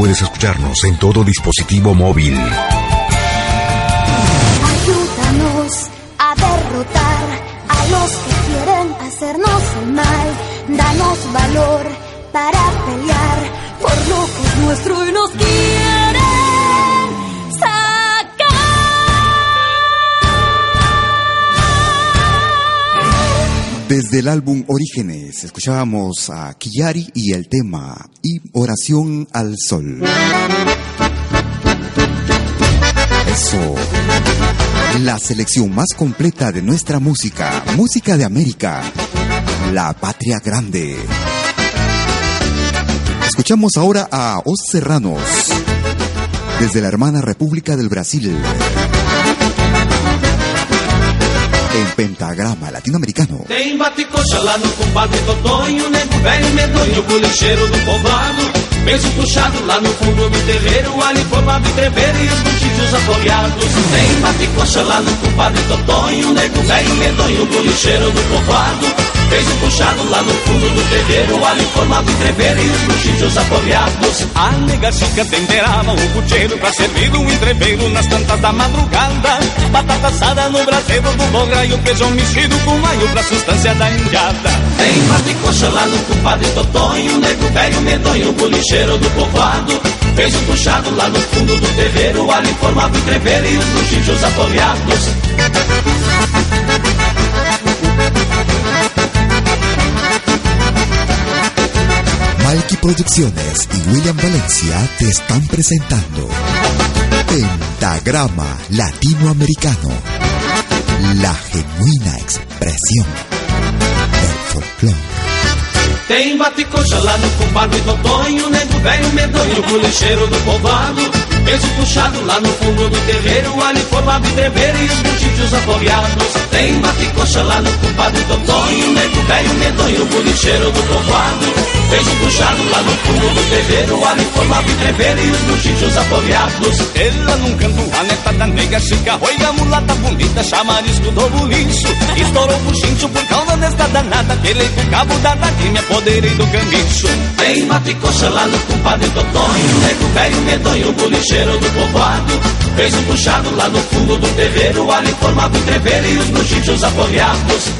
Puedes 0.03 0.21
escucharnos 0.21 0.83
en 0.83 0.99
todo 0.99 1.23
dispositivo 1.23 1.95
móvil. 1.95 2.37
Ayúdanos 4.73 5.71
a 6.17 6.35
derrotar 6.35 7.25
a 7.69 7.87
los 7.87 8.11
que 8.11 8.33
quieren 8.47 8.93
hacernos 8.99 9.63
el 9.81 9.93
mal. 9.93 10.27
Danos 10.67 11.19
valor 11.31 11.87
para 12.33 12.85
pelear 12.85 13.39
por 13.79 13.95
lo 14.09 14.25
que 14.25 14.43
es 14.45 14.57
nuestro 14.65 15.07
y 15.07 15.11
nos 15.13 15.29
quieren 15.29 17.07
sacar. 17.51 18.33
Desde 23.87 24.19
el 24.19 24.27
álbum 24.27 24.65
Orígenes 24.67 25.45
escuchábamos 25.45 26.29
a 26.29 26.53
Kiyari 26.55 27.07
y 27.13 27.31
el 27.31 27.47
tema 27.47 28.09
y 28.21 28.32
Oración 28.55 29.27
al 29.33 29.55
Sol. 29.57 30.03
Eso. 33.27 33.75
La 34.99 35.17
selección 35.17 35.73
más 35.73 35.87
completa 35.97 36.51
de 36.51 36.61
nuestra 36.61 36.99
música, 36.99 37.63
música 37.75 38.15
de 38.15 38.25
América, 38.25 38.83
la 39.73 39.91
patria 39.93 40.39
grande. 40.39 40.95
Escuchamos 43.25 43.71
ahora 43.75 44.07
a 44.11 44.39
Os 44.45 44.59
Serranos, 44.69 45.19
desde 46.59 46.79
la 46.79 46.89
hermana 46.89 47.21
República 47.21 47.75
del 47.75 47.89
Brasil. 47.89 48.37
En 51.73 51.87
pentagrama 51.95 52.69
latinoamericano. 52.69 53.45
Tem 53.47 53.75
bate-coxa 53.75 54.39
lá 54.41 54.57
no 54.59 54.69
compadre 54.73 55.17
Totonho, 55.25 55.89
nego 55.89 56.19
velho 56.19 56.49
medonho, 56.53 57.01
bolicheiro 57.03 57.67
do 57.67 57.77
povoado. 57.79 58.43
Peso 58.85 59.09
puxado 59.11 59.65
lá 59.65 59.81
no 59.81 59.89
fundo 59.89 60.29
do 60.29 60.45
terreiro, 60.45 61.03
ali 61.03 61.23
formava 61.25 61.67
entrever 61.67 62.13
e 62.21 62.27
os 62.27 62.39
buchichos 62.41 62.93
apoiados. 62.93 63.65
Tem 63.91 64.21
bate-coxa 64.21 64.83
lá 64.83 65.01
no 65.01 65.17
compadre 65.17 65.63
Totonho, 65.63 66.33
nego 66.33 66.61
velho 66.61 66.95
medonho, 66.95 67.45
bolicheiro 67.47 68.11
do 68.11 68.21
povoado. 68.29 69.12
Peso 69.33 69.49
puxado 69.55 70.07
lá 70.11 70.21
no 70.21 70.31
fundo 70.31 70.69
do 70.75 70.89
terreiro, 70.91 71.43
ali 71.43 71.65
formava 71.73 72.11
entrever 72.11 72.55
e 72.55 72.69
os 72.69 72.81
buchichos 72.81 73.35
apoiados. 73.35 74.27
A 74.35 74.51
nega 74.51 74.91
chica 74.91 75.25
temperava 75.25 75.91
o 75.91 76.09
pucheiro 76.09 76.55
pra 76.59 76.71
servir 76.71 77.11
um 77.15 77.27
entreveiro 77.27 77.89
nas 77.89 78.05
tantas 78.05 78.39
da 78.39 78.53
madrugada. 78.53 79.39
Batata 79.71 80.07
assada 80.09 80.49
no 80.49 80.63
braseiro 80.63 81.11
do 81.13 81.31
bogra 81.31 81.65
e 81.65 81.73
o 81.73 81.79
feijão 81.79 82.11
mexido 82.11 82.55
com 82.59 82.77
maio 82.77 83.09
pra 83.09 83.23
sustância 83.23 83.73
da 83.73 83.89
indiada. 83.89 84.51
Tem 84.77 85.01
bate-coxa 85.07 85.69
lá 85.69 85.87
no 85.87 85.97
compadre 86.03 86.47
Totonho, 86.49 87.17
nego 87.17 87.53
velho 87.53 87.81
medonho, 87.81 88.33
bolicheiro 88.33 88.99
do 88.99 89.09
povoado. 89.09 89.81
Fez 90.15 90.35
um 90.35 90.45
puxado 90.45 90.95
lá 90.95 91.09
no 91.09 91.19
fundo 91.19 91.59
do 91.59 91.75
terreiro, 91.75 92.29
ali 92.29 92.53
formava 92.61 92.95
entrever 92.95 93.51
e 93.51 93.57
os 93.57 93.65
buchichos 93.65 94.23
apoiados. 94.23 95.09
Producciones 102.83 103.69
y 103.71 103.89
William 103.91 104.17
Valencia 104.17 104.89
te 104.99 105.07
están 105.07 105.41
presentando 105.47 106.27
Pentagrama 107.29 108.57
Latinoamericano, 108.71 109.89
la 111.21 111.33
genuina 111.33 112.17
expresión 112.17 113.05
del 114.11 114.37
folclore. 114.51 114.97
Tem 116.09 116.37
bate-coxa 116.37 116.99
lá 116.99 117.17
no 117.19 117.29
compadre 117.37 117.79
Totonho, 117.79 118.49
nego 118.49 118.79
velho 118.81 119.13
medonho, 119.13 119.63
bolicheiro 119.63 120.27
do 120.27 120.37
povoado. 120.39 121.32
Peso 121.45 121.67
puxado 121.75 122.25
lá 122.25 122.39
no 122.39 122.47
fundo 122.47 122.89
do 122.89 122.97
terreiro, 123.05 123.63
ali 123.63 123.81
formava 123.81 124.25
entrever 124.25 124.73
e 124.79 124.85
os 124.85 124.99
buchichos 124.99 125.53
apoiados. 125.53 126.33
Tem 126.51 126.73
bate-coxa 126.79 127.43
lá 127.43 127.61
no 127.61 127.71
compadre 127.79 128.23
Totonho, 128.23 128.93
nego 128.93 129.21
velho 129.23 129.53
medonho, 129.55 130.05
bolicheiro 130.05 130.71
do 130.71 130.83
povoado. 130.83 131.45
Peso 131.89 132.11
puxado 132.11 132.69
lá 132.69 132.81
no 132.81 132.91
fundo 132.91 133.33
do 133.35 133.49
terreiro, 133.49 134.05
ali 134.05 134.25
formava 134.33 134.71
entrever 134.71 135.17
e 135.17 135.29
os 135.31 135.39
buchichos 135.41 135.97
apoiados. 135.97 136.77
Ela 136.95 137.35
num 137.35 137.57
canto, 137.57 137.97
a 137.99 138.03
neta 138.03 138.33
da 138.33 138.47
nega 138.47 138.79
chica, 138.79 139.19
oi, 139.21 139.45
a 139.45 139.53
mulata 139.53 139.95
bonita, 139.95 140.43
chamarisco 140.43 141.11
do 141.11 141.29
buliço. 141.29 141.87
Estourou 142.15 142.55
o 142.55 142.59
buchincho 142.61 143.09
por 143.09 143.25
causa 143.25 143.57
desta 143.57 143.87
danada, 143.89 144.35
pelei 144.37 144.69
com 144.69 144.85
cabo 144.89 145.13
da 145.19 145.35
nadinha, 145.35 145.81
apoderei 145.81 146.31
do 146.31 146.47
cambicho. 146.47 147.07
Tem 147.37 147.65
bate-coxa 147.65 148.29
lá 148.29 148.47
no 148.47 148.57
compadre 148.59 149.09
Totonho, 149.09 149.79
nego 149.81 150.07
velho 150.13 150.41
medonho, 150.43 150.93
bolicheiro 150.93 151.32
do 151.33 151.69
povoado. 151.71 152.33
Fez 152.75 152.93
um 152.93 153.03
puxado 153.03 153.55
lá 153.55 153.67
no 153.67 153.79
fundo 153.79 154.17
do 154.17 154.27
terreiro, 154.35 154.91
ali 154.91 155.11
formava 155.19 155.57
entrever 155.57 156.05
e 156.05 156.17
os 156.17 156.29
buchichos 156.29 156.83
apoiados. 156.83 157.71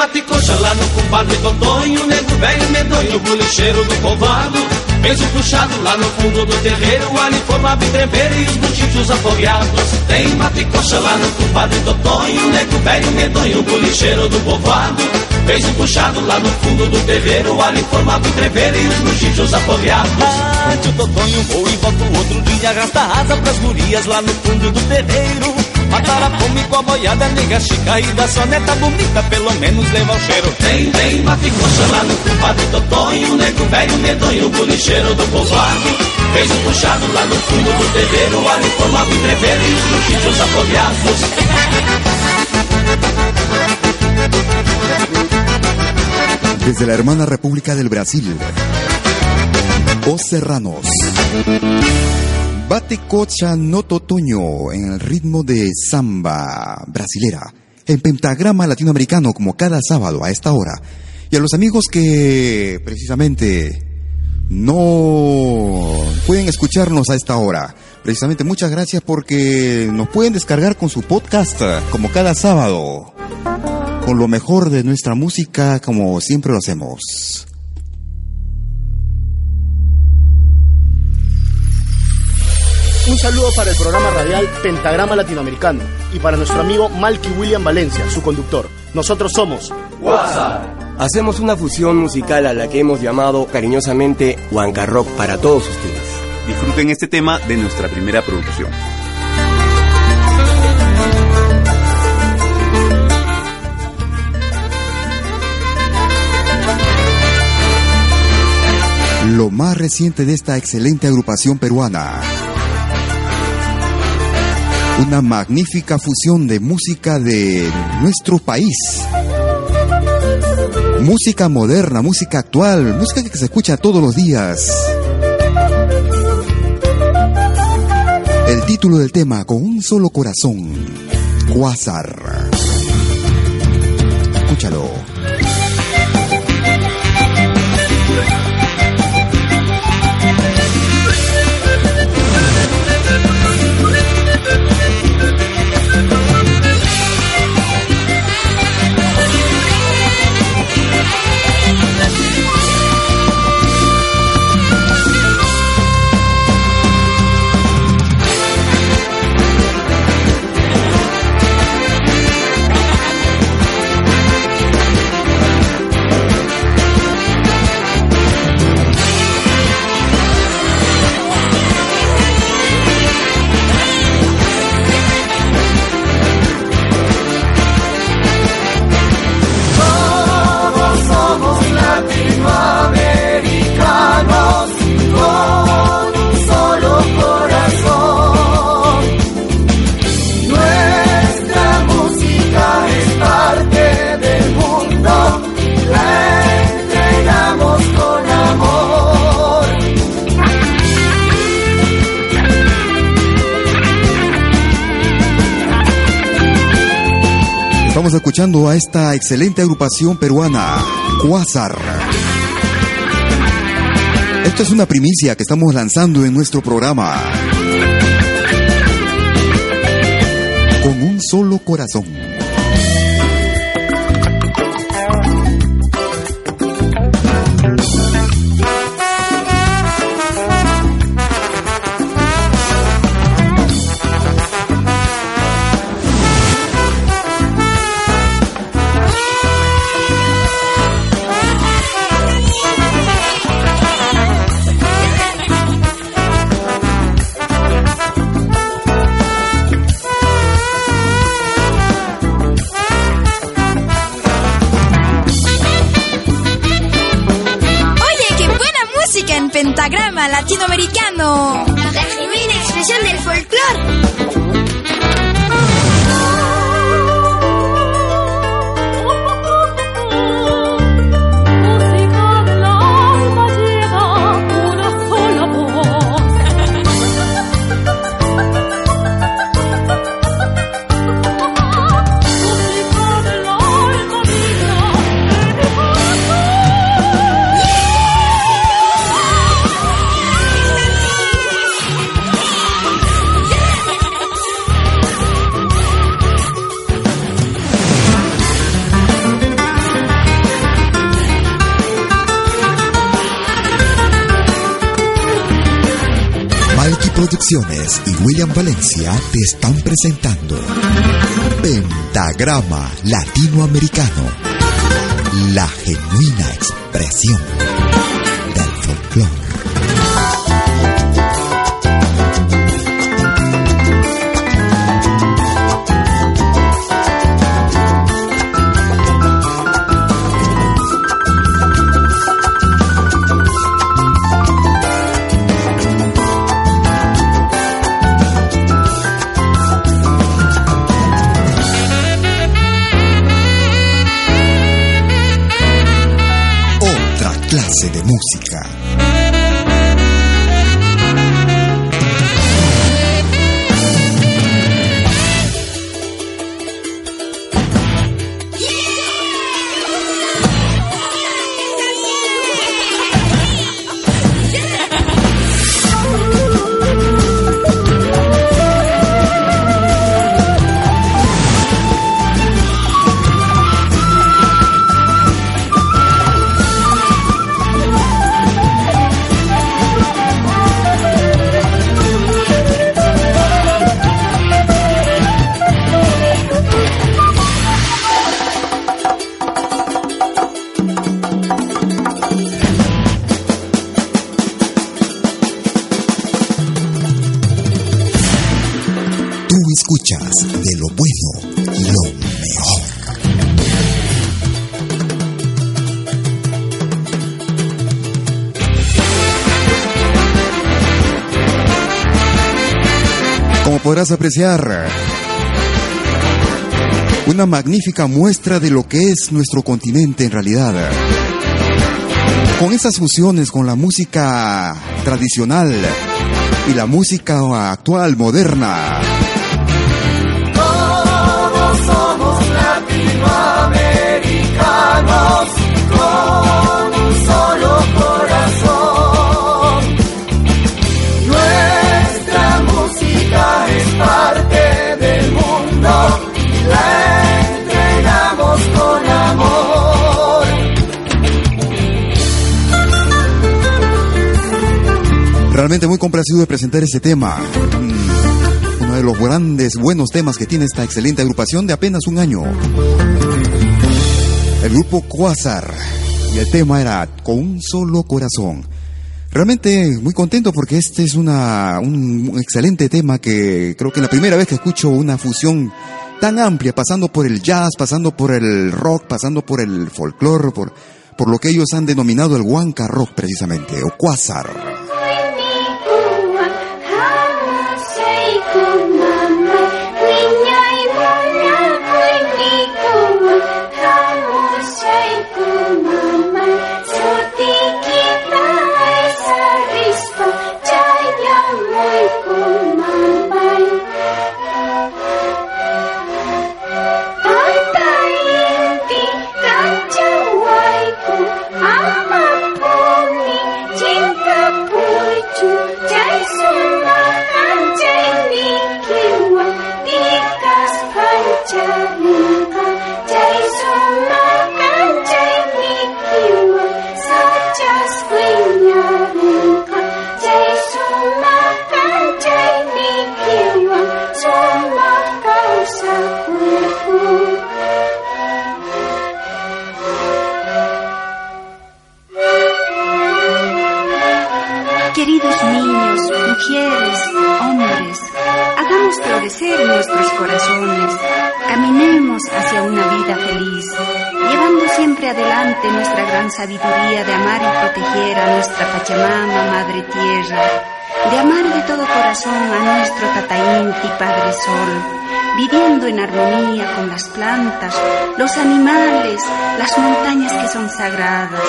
Tem 0.00 0.08
bate-coxa 0.08 0.54
lá 0.60 0.74
no 0.74 0.88
compadre 0.88 1.36
Totonho, 1.36 2.06
nego 2.06 2.36
velho 2.36 2.70
medonho, 2.70 3.18
bolicheiro 3.18 3.84
do 3.84 3.94
povoado. 3.96 4.58
Fez 5.02 5.20
um 5.20 5.26
puxado 5.28 5.82
lá 5.82 5.94
no 5.98 6.04
fundo 6.04 6.46
do 6.46 6.56
terreiro, 6.62 7.20
ali 7.20 7.36
formava 7.46 7.84
entrever 7.84 8.32
e 8.32 8.44
os 8.44 8.56
buchichos 8.56 9.10
apoiados. 9.10 9.90
Tem 10.08 10.26
bate-coxa 10.36 11.00
lá 11.00 11.18
no 11.18 11.30
compadre 11.32 11.78
Totonho, 11.80 12.50
nego 12.50 12.78
velho 12.78 13.10
medonho, 13.10 13.62
bolicheiro 13.62 14.26
do 14.30 14.40
povoado. 14.40 15.02
Fez 15.44 15.64
um 15.66 15.74
puxado 15.74 16.26
lá 16.26 16.38
no 16.38 16.48
fundo 16.48 16.86
do 16.86 17.00
terreiro, 17.04 17.60
ali 17.60 17.84
formava 17.90 18.26
entrever 18.26 18.74
e 18.74 18.86
os 18.86 18.96
buchichos 19.00 19.52
apoiados. 19.52 20.12
Ah, 20.22 20.78
tio 20.80 20.92
Totonho, 20.94 21.42
vou 21.42 21.68
e 21.68 21.76
volto 21.76 22.16
outro 22.16 22.40
dia, 22.40 22.70
arrasta 22.70 23.02
asa 23.02 23.36
pras 23.36 23.58
gurias 23.58 24.06
lá 24.06 24.22
no 24.22 24.32
fundo 24.32 24.70
do 24.70 24.80
terreiro. 24.88 25.69
Matar 25.90 26.22
a 26.22 26.30
fome 26.38 26.62
com 26.64 26.76
a 26.76 26.82
boiada, 26.82 27.28
nega 27.28 27.60
chica 27.60 28.00
e 28.00 28.06
da 28.14 28.28
soneta 28.28 28.74
bonita, 28.76 29.22
pelo 29.24 29.52
menos 29.54 29.90
leva 29.90 30.14
o 30.14 30.20
cheiro. 30.20 30.50
Tem, 30.58 30.90
tem 30.92 31.22
bate-coxa 31.22 31.86
lá 31.90 32.04
no 32.04 32.16
compadre 32.16 32.66
Totonho, 32.66 33.36
nego 33.36 33.64
velho 33.64 33.98
medonho, 33.98 34.48
bolicheiro 34.50 35.14
do 35.14 35.24
povoado. 35.24 35.80
Fez 36.32 36.50
um 36.50 36.62
puxado 36.62 37.12
lá 37.12 37.26
no 37.26 37.34
fundo 37.34 37.72
do 37.72 37.92
terreiro, 37.92 38.48
ali 38.48 38.70
formava 38.70 39.10
entrever 39.10 39.58
e 39.60 39.74
os 39.74 39.82
buchichos 39.82 40.40
apoiados. 40.40 41.20
Desde 46.64 46.86
la 46.86 46.92
hermana 46.92 47.24
República 47.24 47.74
del 47.74 47.88
Brasil. 47.88 48.36
Os 50.06 50.22
Serranos. 50.22 50.86
Bate 52.70 53.00
cocha 53.08 53.56
no 53.56 53.82
totoño 53.82 54.70
en 54.70 54.92
el 54.92 55.00
ritmo 55.00 55.42
de 55.42 55.72
samba 55.74 56.84
brasilera. 56.86 57.52
En 57.84 58.00
pentagrama 58.00 58.64
latinoamericano 58.64 59.32
como 59.32 59.56
cada 59.56 59.80
sábado 59.82 60.22
a 60.22 60.30
esta 60.30 60.52
hora. 60.52 60.80
Y 61.32 61.34
a 61.34 61.40
los 61.40 61.52
amigos 61.52 61.86
que 61.90 62.80
precisamente 62.84 63.76
no 64.48 65.96
pueden 66.28 66.46
escucharnos 66.48 67.10
a 67.10 67.16
esta 67.16 67.38
hora. 67.38 67.74
Precisamente 68.04 68.44
muchas 68.44 68.70
gracias 68.70 69.02
porque 69.04 69.88
nos 69.92 70.08
pueden 70.08 70.32
descargar 70.32 70.76
con 70.76 70.88
su 70.88 71.02
podcast 71.02 71.60
como 71.90 72.08
cada 72.12 72.36
sábado. 72.36 73.12
Con 74.06 74.16
lo 74.16 74.28
mejor 74.28 74.70
de 74.70 74.84
nuestra 74.84 75.16
música 75.16 75.80
como 75.80 76.20
siempre 76.20 76.52
lo 76.52 76.58
hacemos. 76.58 77.48
Un 83.10 83.18
saludo 83.18 83.48
para 83.56 83.72
el 83.72 83.76
programa 83.76 84.08
radial 84.10 84.48
Pentagrama 84.62 85.16
Latinoamericano 85.16 85.80
y 86.12 86.20
para 86.20 86.36
nuestro 86.36 86.60
amigo 86.60 86.88
Malky 86.88 87.30
William 87.30 87.64
Valencia, 87.64 88.08
su 88.08 88.22
conductor. 88.22 88.68
Nosotros 88.94 89.32
somos 89.32 89.72
WhatsApp. 90.00 90.64
Hacemos 90.96 91.40
una 91.40 91.56
fusión 91.56 91.96
musical 91.96 92.46
a 92.46 92.54
la 92.54 92.68
que 92.68 92.78
hemos 92.78 93.00
llamado 93.00 93.46
cariñosamente 93.46 94.38
Huanca 94.52 94.86
Rock 94.86 95.08
para 95.16 95.38
todos 95.38 95.68
ustedes. 95.68 96.02
Disfruten 96.46 96.90
este 96.90 97.08
tema 97.08 97.40
de 97.40 97.56
nuestra 97.56 97.88
primera 97.88 98.22
producción. 98.22 98.70
Lo 109.36 109.50
más 109.50 109.76
reciente 109.76 110.24
de 110.24 110.34
esta 110.34 110.56
excelente 110.56 111.08
agrupación 111.08 111.58
peruana. 111.58 112.20
Una 115.06 115.22
magnífica 115.22 115.98
fusión 115.98 116.46
de 116.46 116.60
música 116.60 117.18
de 117.18 117.70
nuestro 118.00 118.38
país 118.38 118.76
Música 121.02 121.48
moderna, 121.48 122.02
música 122.02 122.40
actual, 122.40 122.98
música 122.98 123.22
que 123.22 123.38
se 123.38 123.46
escucha 123.46 123.78
todos 123.78 124.02
los 124.02 124.14
días. 124.14 124.70
El 128.48 128.62
título 128.66 128.98
del 128.98 129.10
tema, 129.10 129.44
Con 129.46 129.62
un 129.62 129.82
solo 129.82 130.10
corazón, 130.10 130.72
Quasar. 131.52 132.50
Escúchalo. 134.34 135.09
A 208.42 208.74
esta 208.74 209.14
excelente 209.14 209.60
agrupación 209.60 210.16
peruana, 210.16 210.78
Quasar. 211.20 211.76
Esto 214.46 214.62
es 214.62 214.70
una 214.70 214.86
primicia 214.86 215.36
que 215.36 215.42
estamos 215.42 215.74
lanzando 215.74 216.24
en 216.24 216.32
nuestro 216.32 216.62
programa. 216.62 217.22
Con 220.82 221.02
un 221.02 221.20
solo 221.20 221.58
corazón. 221.58 222.29
Producciones 307.20 308.00
y 308.06 308.14
William 308.24 308.50
Valencia 308.54 309.12
te 309.30 309.40
están 309.40 309.74
presentando 309.82 310.58
Pentagrama 311.60 312.90
Latinoamericano, 313.04 314.24
la 315.52 315.68
genuina 315.68 316.54
expresión 316.54 317.42
del 318.54 318.70
folclore. 318.82 319.49
De 347.88 348.02
música. 348.02 348.69
Apreciar, 414.10 414.88
una 417.26 417.46
magnífica 417.46 418.06
muestra 418.06 418.58
de 418.58 418.70
lo 418.70 418.88
que 418.88 419.10
es 419.10 419.30
nuestro 419.30 419.62
continente 419.62 420.24
en 420.24 420.30
realidad. 420.30 420.74
Con 422.58 422.72
esas 422.72 422.96
fusiones 422.96 423.50
con 423.50 423.66
la 423.66 423.74
música 423.74 424.74
tradicional 425.04 425.74
y 426.70 426.74
la 426.74 426.86
música 426.86 427.70
actual, 427.70 428.16
moderna. 428.16 429.19
Realmente 455.70 455.86
muy 455.86 455.98
complacido 455.98 456.40
de 456.40 456.48
presentar 456.48 456.82
este 456.82 456.98
tema. 456.98 457.38
Mm, 457.38 458.82
Uno 458.82 458.96
de 458.96 459.02
los 459.04 459.16
grandes, 459.16 459.74
buenos 459.76 460.10
temas 460.10 460.36
que 460.36 460.44
tiene 460.44 460.64
esta 460.64 460.82
excelente 460.82 461.22
agrupación 461.22 461.64
de 461.64 461.72
apenas 461.72 462.08
un 462.08 462.18
año. 462.18 462.42
El 464.64 464.70
grupo 464.72 465.02
Quasar. 465.02 465.72
Y 466.34 466.38
el 466.38 466.50
tema 466.50 466.80
era 466.80 467.08
Con 467.22 467.38
un 467.38 467.62
solo 467.62 468.02
corazón. 468.02 468.66
Realmente 469.30 469.96
muy 470.02 470.12
contento 470.12 470.52
porque 470.52 470.76
este 470.76 471.04
es 471.04 471.14
una, 471.14 471.78
un 471.78 472.36
excelente 472.42 472.88
tema 472.88 473.20
que 473.20 473.76
creo 473.78 473.92
que 473.92 474.00
es 474.00 474.02
la 474.02 474.10
primera 474.10 474.36
vez 474.36 474.48
que 474.48 474.56
escucho 474.56 474.88
una 474.88 475.18
fusión 475.18 475.72
tan 476.20 476.40
amplia, 476.40 476.74
pasando 476.74 477.12
por 477.12 477.26
el 477.26 477.40
jazz, 477.40 477.70
pasando 477.78 478.16
por 478.16 478.32
el 478.32 478.72
rock, 478.72 479.06
pasando 479.06 479.46
por 479.46 479.60
el 479.60 479.88
folclore, 479.88 480.50
por, 480.50 480.74
por 481.16 481.30
lo 481.30 481.38
que 481.38 481.50
ellos 481.50 481.68
han 481.74 481.86
denominado 481.86 482.34
el 482.34 482.42
Huanca 482.42 482.88
Rock 482.88 483.10
precisamente, 483.14 483.84
o 483.84 483.96
Quasar. 483.96 484.79
Queridos 545.20 545.44
niños, 545.44 546.00
mujeres, 546.28 546.98
hombres, 547.42 547.98
hagamos 548.56 548.96
florecer 549.02 549.66
nuestros 549.66 550.12
corazones, 550.12 550.94
caminemos 551.46 552.22
hacia 552.32 552.62
una 552.62 552.86
vida 552.86 553.16
feliz, 553.16 553.66
llevando 554.30 554.68
siempre 554.76 555.10
adelante 555.10 555.70
nuestra 555.72 556.04
gran 556.04 556.30
sabiduría 556.30 557.04
de 557.04 557.12
amar 557.12 557.40
y 557.42 557.60
proteger 557.60 558.18
a 558.18 558.34
nuestra 558.34 558.72
Pachamama, 558.72 559.44
Madre 559.50 559.82
Tierra, 559.82 560.42
de 561.10 561.18
amar 561.18 561.44
de 561.54 561.60
todo 561.62 561.86
corazón 561.86 562.34
a 562.34 562.76
nuestro 562.78 563.08
Tatainti, 563.08 563.88
Padre 563.98 564.32
Sol, 564.32 565.36
viviendo 565.36 565.86
en 565.86 566.00
armonía 566.00 566.74
con 566.76 566.88
las 566.88 567.08
plantas, 567.08 567.74
los 568.16 568.36
animales, 568.38 569.22
las 569.58 569.76
montañas 569.76 570.32
que 570.32 570.48
son 570.48 570.70
sagradas, 570.70 571.42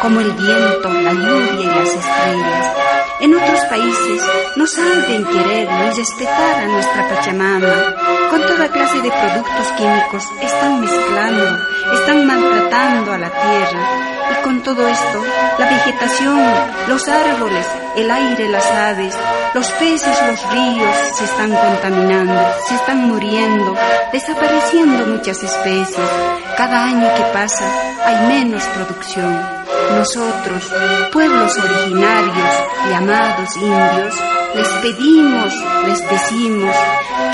como 0.00 0.20
el 0.20 0.30
viento, 0.30 0.92
la 0.92 1.12
lluvia 1.12 1.60
y 1.60 1.66
las 1.66 1.88
estrellas. 1.88 2.95
En 3.18 3.34
otros 3.34 3.60
países 3.70 4.22
no 4.56 4.66
saben 4.66 5.24
querer 5.24 5.68
ni 5.70 5.90
respetar 5.90 6.60
a 6.60 6.66
nuestra 6.66 7.08
Pachamama. 7.08 7.94
Con 8.30 8.42
toda 8.42 8.68
clase 8.68 9.00
de 9.00 9.10
productos 9.10 9.72
químicos 9.78 10.24
están 10.42 10.80
mezclando, 10.82 11.58
están 11.94 12.26
maltratando 12.26 13.12
a 13.12 13.18
la 13.18 13.30
tierra. 13.30 13.88
Y 14.32 14.42
con 14.42 14.62
todo 14.62 14.86
esto, 14.86 15.24
la 15.58 15.66
vegetación, 15.66 16.40
los 16.88 17.08
árboles, 17.08 17.66
el 17.96 18.10
aire, 18.10 18.50
las 18.50 18.66
aves, 18.70 19.16
los 19.54 19.66
peces, 19.72 20.18
los 20.28 20.52
ríos 20.52 20.96
se 21.14 21.24
están 21.24 21.54
contaminando, 21.54 22.42
se 22.68 22.74
están 22.74 23.08
muriendo, 23.08 23.74
desapareciendo 24.12 25.06
muchas 25.06 25.42
especies. 25.42 26.10
Cada 26.58 26.84
año 26.84 27.08
que 27.14 27.22
pasa 27.32 27.64
hay 28.04 28.26
menos 28.28 28.62
producción. 28.64 29.55
Nosotros, 29.90 30.72
pueblos 31.12 31.56
originarios 31.58 32.50
llamados 32.90 33.56
indios, 33.56 34.14
les 34.54 34.68
pedimos, 34.82 35.52
les 35.86 36.10
decimos 36.10 36.74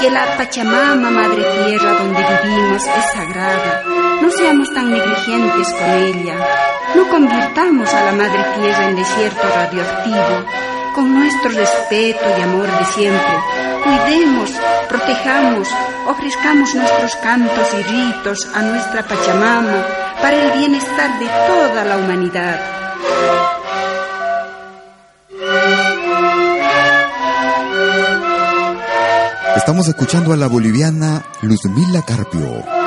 que 0.01 0.11
la 0.11 0.37
Pachamama, 0.37 1.11
Madre 1.11 1.43
Tierra 1.65 1.93
donde 1.93 2.21
vivimos, 2.43 2.83
es 2.83 3.05
sagrada. 3.13 3.85
No 4.21 4.31
seamos 4.31 4.73
tan 4.73 4.91
negligentes 4.91 5.73
con 5.73 5.91
ella. 5.91 6.37
No 6.95 7.09
convirtamos 7.09 7.93
a 7.95 8.05
la 8.05 8.13
Madre 8.13 8.45
Tierra 8.59 8.89
en 8.89 8.97
desierto 8.97 9.43
radioactivo. 9.55 10.45
Con 10.95 11.15
nuestro 11.15 11.51
respeto 11.51 12.25
y 12.39 12.43
amor 12.43 12.67
de 12.67 12.85
siempre, 12.87 13.39
cuidemos, 13.83 14.51
protejamos, 14.89 15.69
ofrezcamos 16.07 16.75
nuestros 16.75 17.17
cantos 17.17 17.69
y 17.75 17.83
ritos 17.83 18.49
a 18.55 18.63
nuestra 18.63 19.07
Pachamama 19.07 19.87
para 20.21 20.43
el 20.43 20.59
bienestar 20.59 21.19
de 21.19 21.27
toda 21.47 21.85
la 21.85 21.97
humanidad. 21.97 22.61
Estamos 29.57 29.87
escuchando 29.87 30.33
a 30.33 30.37
la 30.37 30.49
boliviana 30.49 31.25
Luzmila 31.43 32.03
Carpio. 32.03 32.82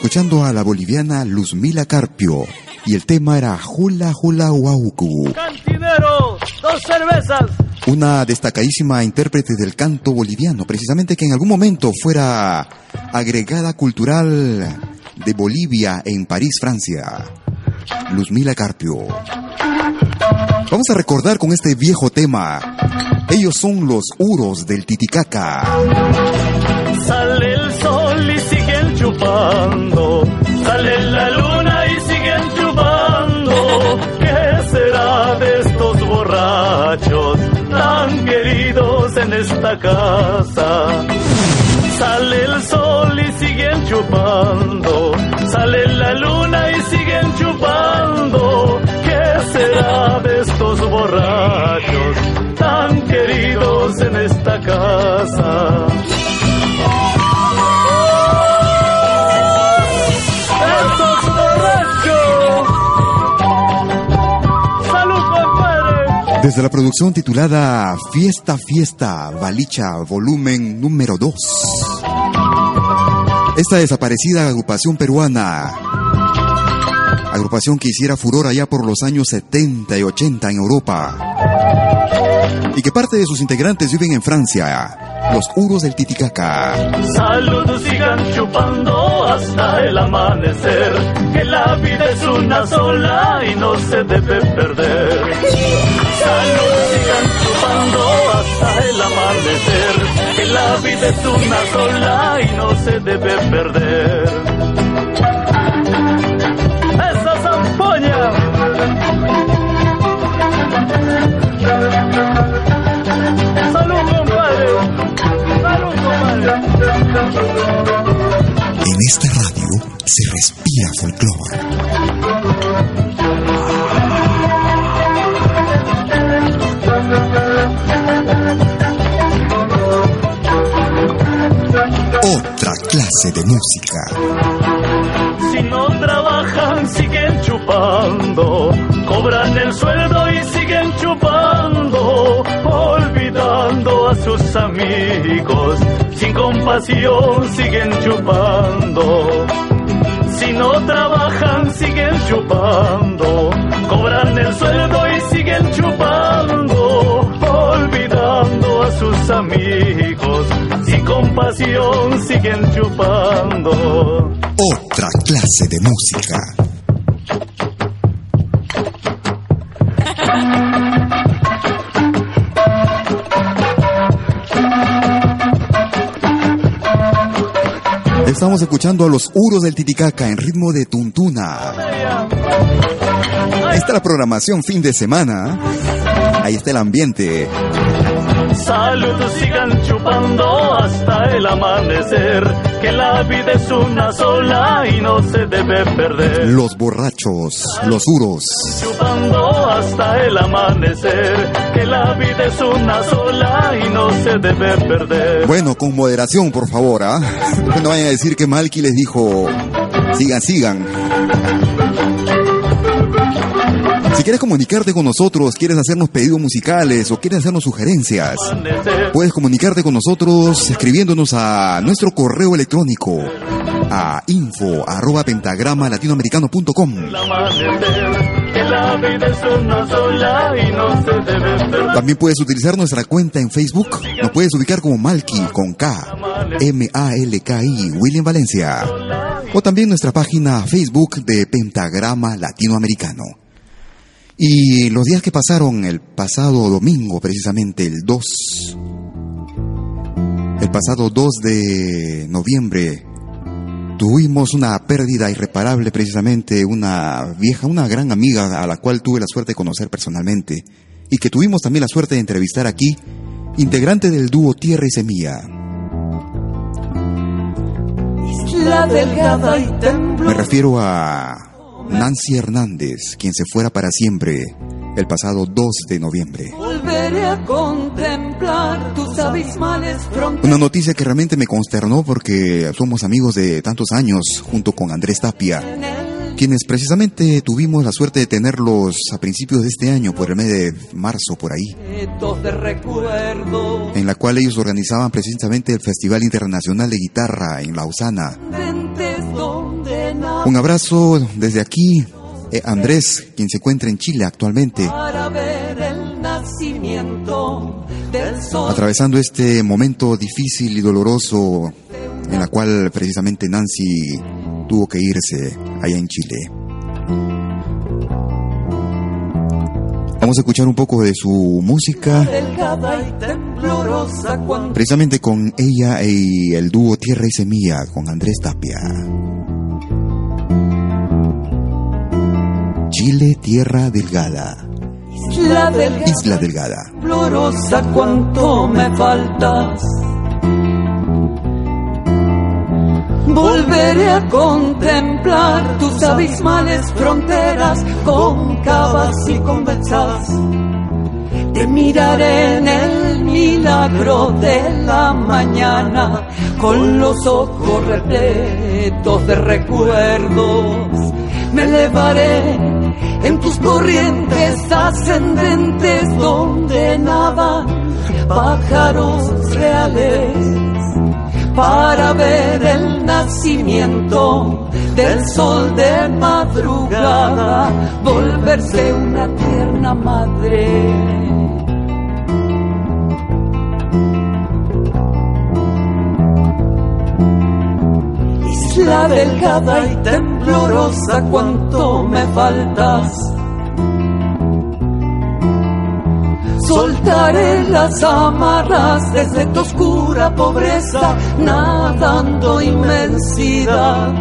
Escuchando 0.00 0.46
a 0.46 0.52
la 0.54 0.62
boliviana 0.62 1.26
Luzmila 1.26 1.84
Carpio 1.84 2.46
y 2.86 2.94
el 2.94 3.04
tema 3.04 3.36
era 3.36 3.60
Hula 3.62 4.14
Hula 4.18 4.50
Wauku. 4.50 5.30
Cantinero, 5.34 6.38
dos 6.62 6.82
cervezas. 6.86 7.50
Una 7.86 8.24
destacadísima 8.24 9.04
intérprete 9.04 9.56
del 9.58 9.76
canto 9.76 10.12
boliviano, 10.12 10.64
precisamente 10.64 11.16
que 11.16 11.26
en 11.26 11.32
algún 11.32 11.48
momento 11.48 11.92
fuera 12.02 12.66
agregada 13.12 13.74
cultural 13.74 14.74
de 15.22 15.32
Bolivia 15.34 16.00
en 16.02 16.24
París, 16.24 16.56
Francia. 16.58 17.26
Luzmila 18.12 18.54
Carpio. 18.54 19.06
Vamos 20.70 20.88
a 20.88 20.94
recordar 20.94 21.36
con 21.36 21.52
este 21.52 21.74
viejo 21.74 22.08
tema. 22.08 22.58
Ellos 23.28 23.54
son 23.54 23.86
los 23.86 24.04
uros 24.16 24.66
del 24.66 24.86
Titicaca. 24.86 25.62
Chupando. 29.10 30.24
Sale 30.64 31.00
la 31.10 31.30
luna 31.30 31.86
y 31.86 32.00
siguen 32.00 32.42
chupando. 32.56 33.52
¿Qué 34.20 34.68
será 34.70 35.34
de 35.36 35.60
estos 35.60 36.08
borrachos 36.08 37.38
tan 37.70 38.24
queridos 38.24 39.16
en 39.16 39.32
esta 39.32 39.78
casa? 39.78 40.86
Sale 41.98 42.44
el 42.44 42.62
sol 42.62 43.20
y 43.20 43.32
siguen 43.32 43.86
chupando. 43.86 45.12
Sale 45.46 45.86
la 45.94 46.12
luna 46.14 46.70
y 46.70 46.80
siguen 46.82 47.34
chupando. 47.38 48.80
¿Qué 49.04 49.40
será 49.52 50.20
de 50.20 50.40
estos 50.40 50.90
borrachos 50.90 52.16
tan 52.58 53.02
queridos 53.02 54.00
en 54.00 54.16
esta 54.16 54.60
casa? 54.60 56.19
Desde 66.50 66.64
la 66.64 66.68
producción 66.68 67.12
titulada 67.12 67.96
Fiesta 68.12 68.58
Fiesta, 68.58 69.30
Balicha, 69.30 69.98
volumen 69.98 70.80
número 70.80 71.16
2. 71.16 71.32
Esta 73.56 73.76
desaparecida 73.76 74.48
agrupación 74.48 74.96
peruana, 74.96 75.72
agrupación 77.32 77.78
que 77.78 77.90
hiciera 77.90 78.16
furor 78.16 78.48
allá 78.48 78.66
por 78.66 78.84
los 78.84 79.04
años 79.04 79.28
70 79.28 79.96
y 79.96 80.02
80 80.02 80.50
en 80.50 80.56
Europa, 80.56 81.16
y 82.74 82.82
que 82.82 82.90
parte 82.90 83.16
de 83.16 83.26
sus 83.26 83.40
integrantes 83.40 83.92
viven 83.92 84.14
en 84.14 84.20
Francia, 84.20 85.30
los 85.32 85.44
Uros 85.54 85.82
del 85.82 85.94
Titicaca. 85.94 86.74
Saludos 87.14 87.80
sigan 87.82 88.32
chupando 88.34 89.24
hasta 89.24 89.84
el 89.84 89.96
amanecer, 89.96 90.92
que 91.32 91.44
la 91.44 91.76
vida 91.76 92.10
es 92.10 92.22
una 92.24 92.66
sola 92.66 93.40
y 93.48 93.54
no 93.54 93.78
se 93.78 94.02
debe 94.02 94.40
perder. 94.40 94.69
La 100.52 100.76
vida 100.76 101.08
es 101.08 101.26
una 101.26 101.66
sola 101.72 102.38
y 102.40 102.56
no 102.56 102.74
se 102.84 103.00
debe 103.00 103.36
perder. 103.50 104.28
¡Esa 107.10 107.36
zampoña! 107.42 108.30
En 118.86 118.96
esta 119.08 119.28
radio 119.28 119.68
se 120.04 120.22
respira 120.32 120.88
folclore. 121.00 121.89
De 133.28 133.44
música. 133.44 134.00
Si 135.52 135.62
no 135.64 135.86
trabajan, 136.00 136.88
siguen 136.88 137.40
chupando. 137.42 138.70
Cobran 139.06 139.58
el 139.58 139.74
sueldo 139.74 140.30
y 140.30 140.42
siguen 140.44 140.96
chupando. 140.96 142.42
Olvidando 142.64 144.08
a 144.08 144.14
sus 144.14 144.56
amigos. 144.56 145.78
Sin 146.14 146.32
compasión, 146.32 147.48
siguen 147.50 147.90
chupando. 148.02 149.46
Si 150.38 150.52
no 150.54 150.70
trabajan, 150.86 151.70
siguen 151.74 152.14
chupando. 152.26 153.50
Cobran 153.90 154.38
el 154.38 154.54
sueldo 154.54 154.99
Sin 161.10 161.26
compasión, 161.26 162.22
siguen 162.26 162.72
chupando. 162.72 164.30
Otra 164.56 165.08
clase 165.24 165.66
de 165.68 165.80
música. 165.80 166.36
Estamos 178.26 178.62
escuchando 178.62 179.04
a 179.04 179.08
los 179.08 179.30
Uros 179.34 179.62
del 179.62 179.74
Titicaca 179.74 180.28
en 180.28 180.36
ritmo 180.36 180.72
de 180.72 180.86
tuntuna. 180.86 181.72
Esta 183.74 183.86
es 183.86 183.92
la 183.92 184.02
programación 184.02 184.62
fin 184.62 184.80
de 184.80 184.92
semana. 184.92 185.58
Ahí 186.42 186.54
está 186.54 186.70
el 186.70 186.76
ambiente. 186.76 187.48
Saludos 188.54 189.32
sigan 189.38 189.82
chupando 189.82 190.74
hasta 190.74 191.36
el 191.36 191.46
amanecer, 191.46 192.42
que 192.80 192.92
la 192.92 193.22
vida 193.22 193.52
es 193.52 193.70
una 193.70 194.12
sola 194.12 194.84
y 194.88 195.00
no 195.00 195.22
se 195.22 195.46
debe 195.46 195.84
perder. 195.96 196.46
Los 196.48 196.76
borrachos, 196.76 197.64
los 197.86 198.02
uros. 198.06 198.44
Chupando 198.80 199.70
hasta 199.70 200.26
el 200.26 200.36
amanecer, 200.36 201.52
que 201.74 201.86
la 201.86 202.14
vida 202.14 202.46
es 202.46 202.60
una 202.60 203.02
sola 203.04 203.72
y 203.84 203.88
no 203.90 204.10
se 204.22 204.38
debe 204.38 204.76
perder. 204.78 205.46
Bueno, 205.46 205.74
con 205.76 205.94
moderación, 205.94 206.50
por 206.50 206.68
favor, 206.68 207.02
¿ah? 207.02 207.20
No 207.82 207.90
vayan 207.90 208.06
a 208.06 208.10
decir 208.10 208.36
que 208.36 208.46
Malky 208.46 208.82
les 208.82 208.94
dijo, 208.94 209.46
sigan, 210.14 210.40
sigan. 210.40 210.86
Si 214.14 214.22
quieres 214.22 214.40
comunicarte 214.40 214.92
con 214.92 215.04
nosotros, 215.04 215.54
quieres 215.54 215.78
hacernos 215.78 216.10
pedidos 216.10 216.40
musicales 216.40 217.10
o 217.10 217.20
quieres 217.20 217.40
hacernos 217.40 217.64
sugerencias, 217.64 218.36
puedes 219.12 219.32
comunicarte 219.32 219.82
con 219.82 219.94
nosotros 219.94 220.70
escribiéndonos 220.70 221.32
a 221.32 221.80
nuestro 221.82 222.10
correo 222.10 222.54
electrónico 222.54 223.18
a 223.90 224.22
info 224.26 224.88
arroba 224.88 225.24
pentagrama 225.24 225.88
latinoamericano.com. 225.88 226.94
También 231.94 232.18
puedes 232.18 232.40
utilizar 232.40 232.76
nuestra 232.76 233.04
cuenta 233.04 233.40
en 233.40 233.50
Facebook. 233.50 233.88
Nos 234.22 234.30
puedes 234.32 234.50
ubicar 234.54 234.80
como 234.80 234.98
Malky 234.98 235.40
con 235.52 235.74
K, 235.74 236.18
M-A-L-K-I, 236.60 237.90
William 237.92 238.24
Valencia. 238.24 238.84
O 239.52 239.60
también 239.60 239.88
nuestra 239.88 240.12
página 240.12 240.62
Facebook 240.62 241.24
de 241.24 241.46
Pentagrama 241.46 242.36
Latinoamericano. 242.36 243.39
Y 244.42 244.88
los 244.88 245.04
días 245.04 245.20
que 245.20 245.30
pasaron 245.30 245.84
el 245.84 246.00
pasado 246.00 246.70
domingo, 246.70 247.20
precisamente 247.20 247.84
el 247.84 248.00
2, 248.06 248.24
el 250.62 250.70
pasado 250.70 251.10
2 251.10 251.30
de 251.42 252.26
noviembre, 252.26 253.04
tuvimos 253.98 254.54
una 254.54 254.78
pérdida 254.86 255.30
irreparable, 255.30 255.92
precisamente 255.92 256.64
una 256.64 257.34
vieja, 257.38 257.66
una 257.66 257.86
gran 257.86 258.12
amiga 258.12 258.62
a 258.62 258.66
la 258.66 258.78
cual 258.78 259.02
tuve 259.02 259.20
la 259.20 259.26
suerte 259.28 259.50
de 259.50 259.56
conocer 259.56 259.90
personalmente 259.90 260.64
y 261.10 261.18
que 261.18 261.28
tuvimos 261.28 261.60
también 261.60 261.82
la 261.82 261.88
suerte 261.88 262.14
de 262.14 262.22
entrevistar 262.22 262.66
aquí, 262.66 262.96
integrante 263.58 264.08
del 264.08 264.28
dúo 264.30 264.54
Tierra 264.54 264.86
y 264.86 264.90
Semilla. 264.90 265.42
Delgada 268.88 269.58
y. 269.58 269.70
Me 270.22 270.32
refiero 270.32 270.80
a 270.80 271.49
Nancy 271.90 272.36
Hernández, 272.36 273.16
quien 273.18 273.34
se 273.34 273.44
fuera 273.52 273.70
para 273.70 273.90
siempre 273.90 274.44
el 274.96 275.06
pasado 275.06 275.46
2 275.46 275.66
de 275.88 276.00
noviembre. 276.00 276.50
Volveré 276.56 277.24
a 277.24 277.44
contemplar 277.44 278.94
tus 278.94 279.18
abismales. 279.18 279.96
Una 280.42 280.58
noticia 280.58 280.94
que 280.94 281.04
realmente 281.04 281.36
me 281.36 281.46
consternó 281.46 282.02
porque 282.02 282.72
somos 282.76 283.02
amigos 283.04 283.34
de 283.34 283.62
tantos 283.62 283.92
años 283.92 284.42
junto 284.42 284.72
con 284.72 284.90
Andrés 284.90 285.20
Tapia, 285.20 285.62
quienes 286.36 286.64
precisamente 286.66 287.42
tuvimos 287.42 287.84
la 287.84 287.92
suerte 287.92 288.20
de 288.20 288.26
tenerlos 288.26 288.96
a 289.12 289.18
principios 289.18 289.62
de 289.62 289.68
este 289.68 289.90
año, 289.90 290.14
por 290.14 290.30
el 290.30 290.36
mes 290.36 290.48
de 290.48 290.74
marzo, 290.94 291.36
por 291.38 291.52
ahí, 291.52 291.76
en 293.94 294.06
la 294.06 294.14
cual 294.14 294.38
ellos 294.38 294.56
organizaban 294.58 295.10
precisamente 295.10 295.72
el 295.72 295.80
Festival 295.80 296.22
Internacional 296.22 296.88
de 296.88 296.96
Guitarra 296.96 297.60
en 297.62 297.76
Lausana. 297.76 298.38
Un 300.46 300.56
abrazo 300.56 301.20
desde 301.36 301.60
aquí, 301.60 302.04
eh, 302.50 302.62
Andrés, 302.64 303.28
quien 303.36 303.48
se 303.48 303.58
encuentra 303.58 303.90
en 303.90 303.98
Chile 303.98 304.24
actualmente. 304.24 304.88
Atravesando 308.68 309.18
este 309.18 309.62
momento 309.62 310.16
difícil 310.16 310.76
y 310.76 310.80
doloroso 310.80 311.72
en 312.30 312.38
la 312.38 312.48
cual 312.48 312.90
precisamente 312.92 313.48
Nancy 313.48 314.18
tuvo 314.68 314.86
que 314.86 314.98
irse 315.00 315.56
allá 315.82 315.98
en 315.98 316.08
Chile. 316.08 316.36
Vamos 320.20 320.36
a 320.36 320.40
escuchar 320.42 320.68
un 320.68 320.74
poco 320.74 321.02
de 321.02 321.12
su 321.14 321.60
música. 321.62 322.28
Precisamente 324.74 325.18
con 325.18 325.52
ella 325.56 326.02
y 326.02 326.54
el 326.54 326.70
dúo 326.70 326.96
Tierra 326.96 327.26
y 327.26 327.30
Semilla 327.30 327.86
con 327.92 328.08
Andrés 328.08 328.36
Tapia. 328.42 328.78
Chile, 333.00 333.34
Tierra 333.40 333.88
Delgada. 333.88 334.58
Isla 335.30 335.70
Delgada. 335.70 336.04
Isla 336.04 336.36
Delgada. 336.36 336.76
Temblorosa, 336.90 337.82
cuánto 337.94 338.68
me 338.68 338.94
faltas. 338.94 339.80
Volveré 343.26 344.10
a 344.10 344.28
contemplar 344.28 345.78
tus 345.78 346.02
abismales 346.02 346.92
fronteras 346.92 347.82
cóncavas 348.04 349.16
y 349.30 349.38
convexas. 349.38 350.28
Te 351.54 351.66
miraré 351.66 352.58
en 352.58 352.68
el 352.68 353.24
milagro 353.24 354.30
de 354.42 354.84
la 354.84 355.14
mañana 355.14 356.28
con 356.58 356.98
los 356.98 357.26
ojos 357.26 357.86
repletos 357.86 359.26
de 359.26 359.34
recuerdos. 359.36 361.14
Me 361.54 361.62
elevaré 361.62 362.69
en 363.22 363.40
tus 363.40 363.58
corrientes 363.58 364.72
ascendentes 364.72 366.18
donde 366.18 366.98
nadan 366.98 367.66
pájaros 368.28 369.54
reales 369.54 370.60
para 371.54 372.12
ver 372.12 372.62
el 372.62 373.04
nacimiento 373.04 374.68
del 374.94 375.26
sol 375.28 375.74
de 375.74 376.08
madrugada, 376.08 377.70
volverse 378.04 378.92
una 378.92 379.26
tierna 379.34 379.94
madre. 379.94 381.39
Isla 388.90 389.06
delgada 389.06 389.86
y 389.86 389.96
temblorosa, 390.02 391.22
cuánto 391.30 392.02
me 392.02 392.26
faltas 392.34 393.12
Soltaré 396.66 397.68
las 397.68 398.02
amarras 398.02 399.12
desde 399.12 399.46
tu 399.46 399.60
oscura 399.60 400.34
pobreza, 400.34 401.16
nadando 401.38 402.60
inmensidad. 402.60 404.12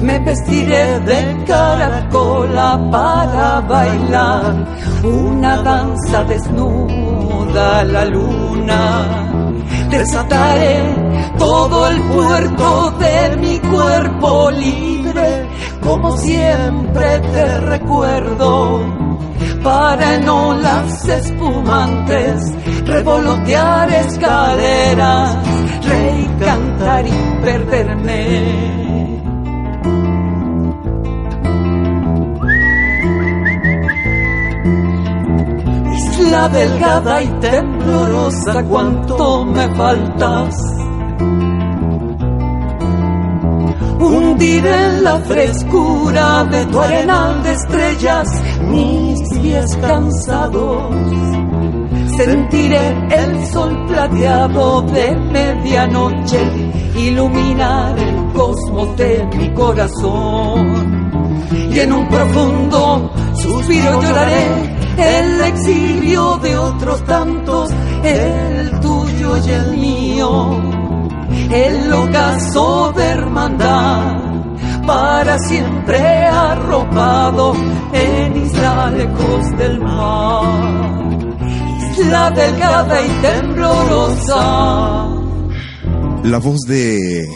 Me 0.00 0.18
vestiré 0.18 1.00
de 1.00 1.44
caracola 1.46 2.80
para 2.90 3.60
bailar 3.60 4.66
una 5.04 5.62
danza 5.62 6.24
desnuda 6.24 7.80
a 7.80 7.84
la 7.84 8.04
luna. 8.06 9.49
Desataré 9.90 10.94
todo 11.38 11.88
el 11.88 12.00
puerto 12.02 12.90
de 12.92 13.36
mi 13.38 13.58
cuerpo 13.58 14.50
libre, 14.50 15.48
como 15.82 16.16
siempre 16.16 17.18
te 17.18 17.60
recuerdo 17.60 19.10
para 19.62 20.14
en 20.14 20.28
olas 20.28 21.08
espumantes 21.08 22.54
revolotear 22.86 23.90
escaleras, 23.90 25.36
rey 25.86 26.30
cantar 26.38 27.06
y 27.06 27.42
perderme. 27.42 28.79
Isla 36.30 36.48
delgada 36.48 37.22
y 37.24 37.28
temblorosa, 37.40 38.62
cuánto 38.62 39.44
me 39.46 39.74
faltas 39.74 40.54
hundiré 43.98 44.86
en 44.86 45.02
la 45.02 45.18
frescura 45.22 46.44
de 46.44 46.66
tu 46.66 46.78
arenal 46.78 47.42
de 47.42 47.50
estrellas 47.50 48.28
mis 48.68 49.18
pies 49.40 49.76
cansados. 49.80 50.94
Sentiré 52.16 53.08
el 53.10 53.46
sol 53.48 53.86
plateado 53.88 54.82
de 54.82 55.16
medianoche 55.16 56.40
iluminar 56.96 57.98
el 57.98 58.32
cosmos 58.32 58.96
de 58.96 59.28
mi 59.36 59.52
corazón. 59.52 61.50
Y 61.72 61.80
en 61.80 61.92
un 61.92 62.08
profundo 62.08 63.10
suspiro 63.34 64.00
lloraré 64.00 64.79
el 64.96 65.40
exilio 65.40 66.38
de 66.38 66.56
otros 66.56 67.04
tantos, 67.04 67.70
el 68.02 68.80
tuyo 68.80 69.36
y 69.46 69.50
el 69.50 69.76
mío 69.76 70.80
el 71.52 71.92
ocaso 71.92 72.92
de 72.96 73.04
hermandad, 73.04 74.86
para 74.86 75.38
siempre 75.38 75.98
arropado 75.98 77.54
en 77.92 78.36
isla 78.36 78.90
lejos 78.90 79.58
del 79.58 79.80
mar, 79.80 81.38
isla 81.92 82.30
delgada 82.30 83.00
y 83.04 83.08
temblorosa. 83.22 85.06
La 86.24 86.38
voz 86.38 86.60
de 86.68 87.26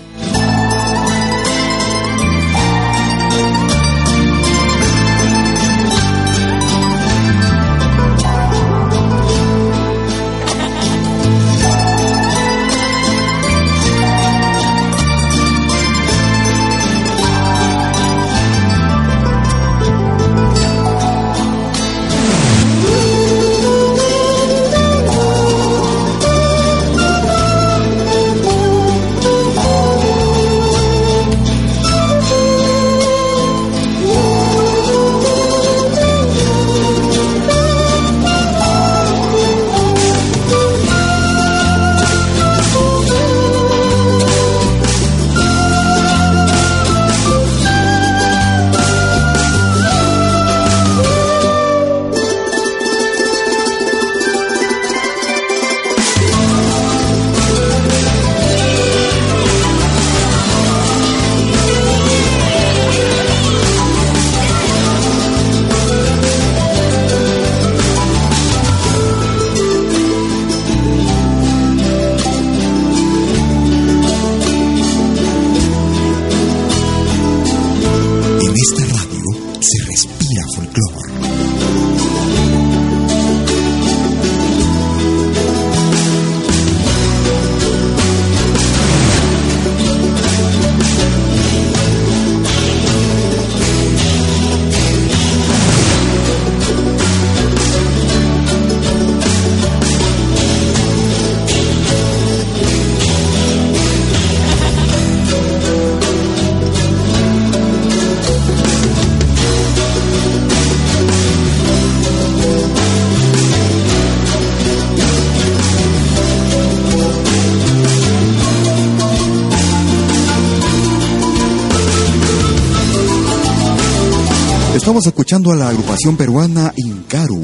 Estamos 124.97 125.13
escuchando 125.13 125.51
a 125.51 125.55
la 125.55 125.69
agrupación 125.69 126.17
peruana 126.17 126.73
Incaru. 126.75 127.39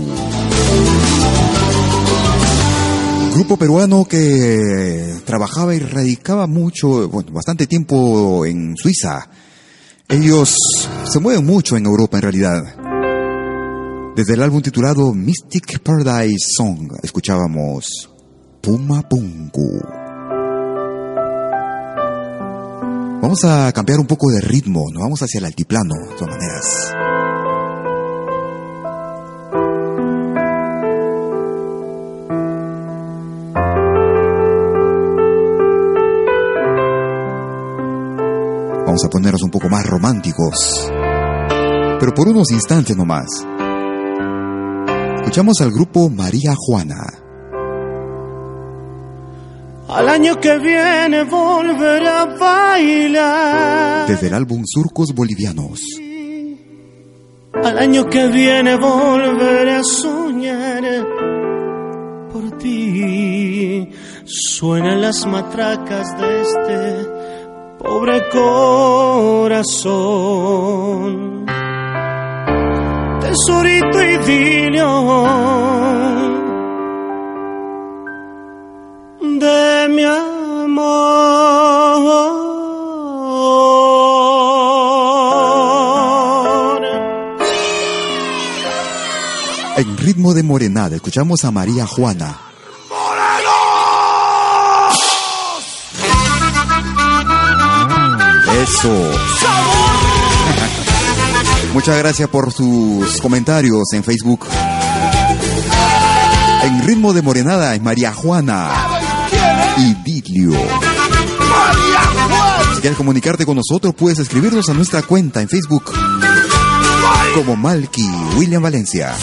Grupo 3.36 3.58
peruano 3.58 4.06
que 4.06 5.20
trabajaba 5.24 5.76
y 5.76 5.80
radicaba 5.80 6.48
mucho, 6.48 7.08
bueno, 7.10 7.32
bastante 7.32 7.68
tiempo 7.68 8.44
en 8.48 8.76
Suiza. 8.76 9.30
Ellos 10.10 10.56
se 11.04 11.20
mueven 11.20 11.46
mucho 11.46 11.78
en 11.78 11.86
Europa 11.86 12.18
en 12.18 12.24
realidad. 12.24 12.64
Desde 14.16 14.34
el 14.34 14.42
álbum 14.42 14.64
titulado 14.64 15.14
Mystic 15.14 15.80
Paradise 15.84 16.48
Song 16.58 16.92
escuchábamos 17.04 18.10
Puma 18.64 19.08
Pungu. 19.08 19.80
Vamos 23.22 23.46
a 23.46 23.72
cambiar 23.74 24.00
un 24.00 24.08
poco 24.08 24.32
de 24.32 24.42
ritmo, 24.42 24.86
nos 24.92 25.04
vamos 25.04 25.22
hacia 25.22 25.38
el 25.38 25.46
altiplano, 25.46 25.94
de 26.10 26.16
todas 26.16 26.36
maneras. 26.36 27.23
Vamos 38.94 39.06
a 39.06 39.10
ponernos 39.10 39.42
un 39.42 39.50
poco 39.50 39.70
más 39.70 39.88
románticos. 39.88 40.88
Pero 42.00 42.14
por 42.14 42.28
unos 42.28 42.52
instantes 42.52 42.96
nomás. 42.96 43.26
Escuchamos 45.16 45.60
al 45.62 45.72
grupo 45.72 46.12
María 46.12 46.54
Juana. 46.56 47.04
Al 49.90 50.08
año 50.08 50.40
que 50.40 50.60
viene 50.60 51.24
volveré 51.24 52.08
a 52.08 52.26
bailar. 52.40 54.08
Desde 54.10 54.28
el 54.28 54.36
álbum 54.36 54.62
Surcos 54.64 55.12
Bolivianos. 55.16 55.80
Al 57.64 57.80
año 57.80 58.08
que 58.08 58.28
viene 58.28 58.76
volveré 58.76 59.74
a 59.74 59.84
soñar 59.84 60.84
por 62.32 62.60
ti. 62.60 63.90
Suenan 64.24 65.02
las 65.02 65.26
matracas 65.26 66.16
de 66.20 66.42
este 66.42 67.23
pobre 67.84 68.30
corazón. 68.30 69.74
Tesorito 73.22 74.02
idilio 74.02 74.90
de 79.22 79.88
mi 79.90 80.04
amor. 80.04 80.44
En 89.76 89.98
ritmo 89.98 90.34
de 90.34 90.44
morenada, 90.44 90.96
escuchamos 90.96 91.44
a 91.44 91.52
María 91.52 91.86
Juana. 91.86 92.53
Muchas 101.74 101.98
gracias 101.98 102.30
por 102.30 102.54
sus 102.54 103.20
comentarios 103.22 103.92
en 103.94 104.04
Facebook. 104.04 104.48
En 106.64 106.86
ritmo 106.86 107.14
de 107.14 107.22
morenada 107.22 107.76
es 107.76 107.82
María 107.82 108.14
Juana 108.14 108.72
y 109.78 109.94
Ditlio. 110.04 110.54
Si 112.76 112.82
quieres 112.82 112.98
comunicarte 112.98 113.46
con 113.46 113.58
nosotros, 113.58 113.94
puedes 113.96 114.20
escribirnos 114.20 114.70
a 114.70 114.74
nuestra 114.74 115.02
cuenta 115.02 115.42
en 115.42 115.50
Facebook 115.50 115.92
como 117.36 117.56
Malky 117.56 118.08
William 118.38 118.62
Valencia. 118.62 119.14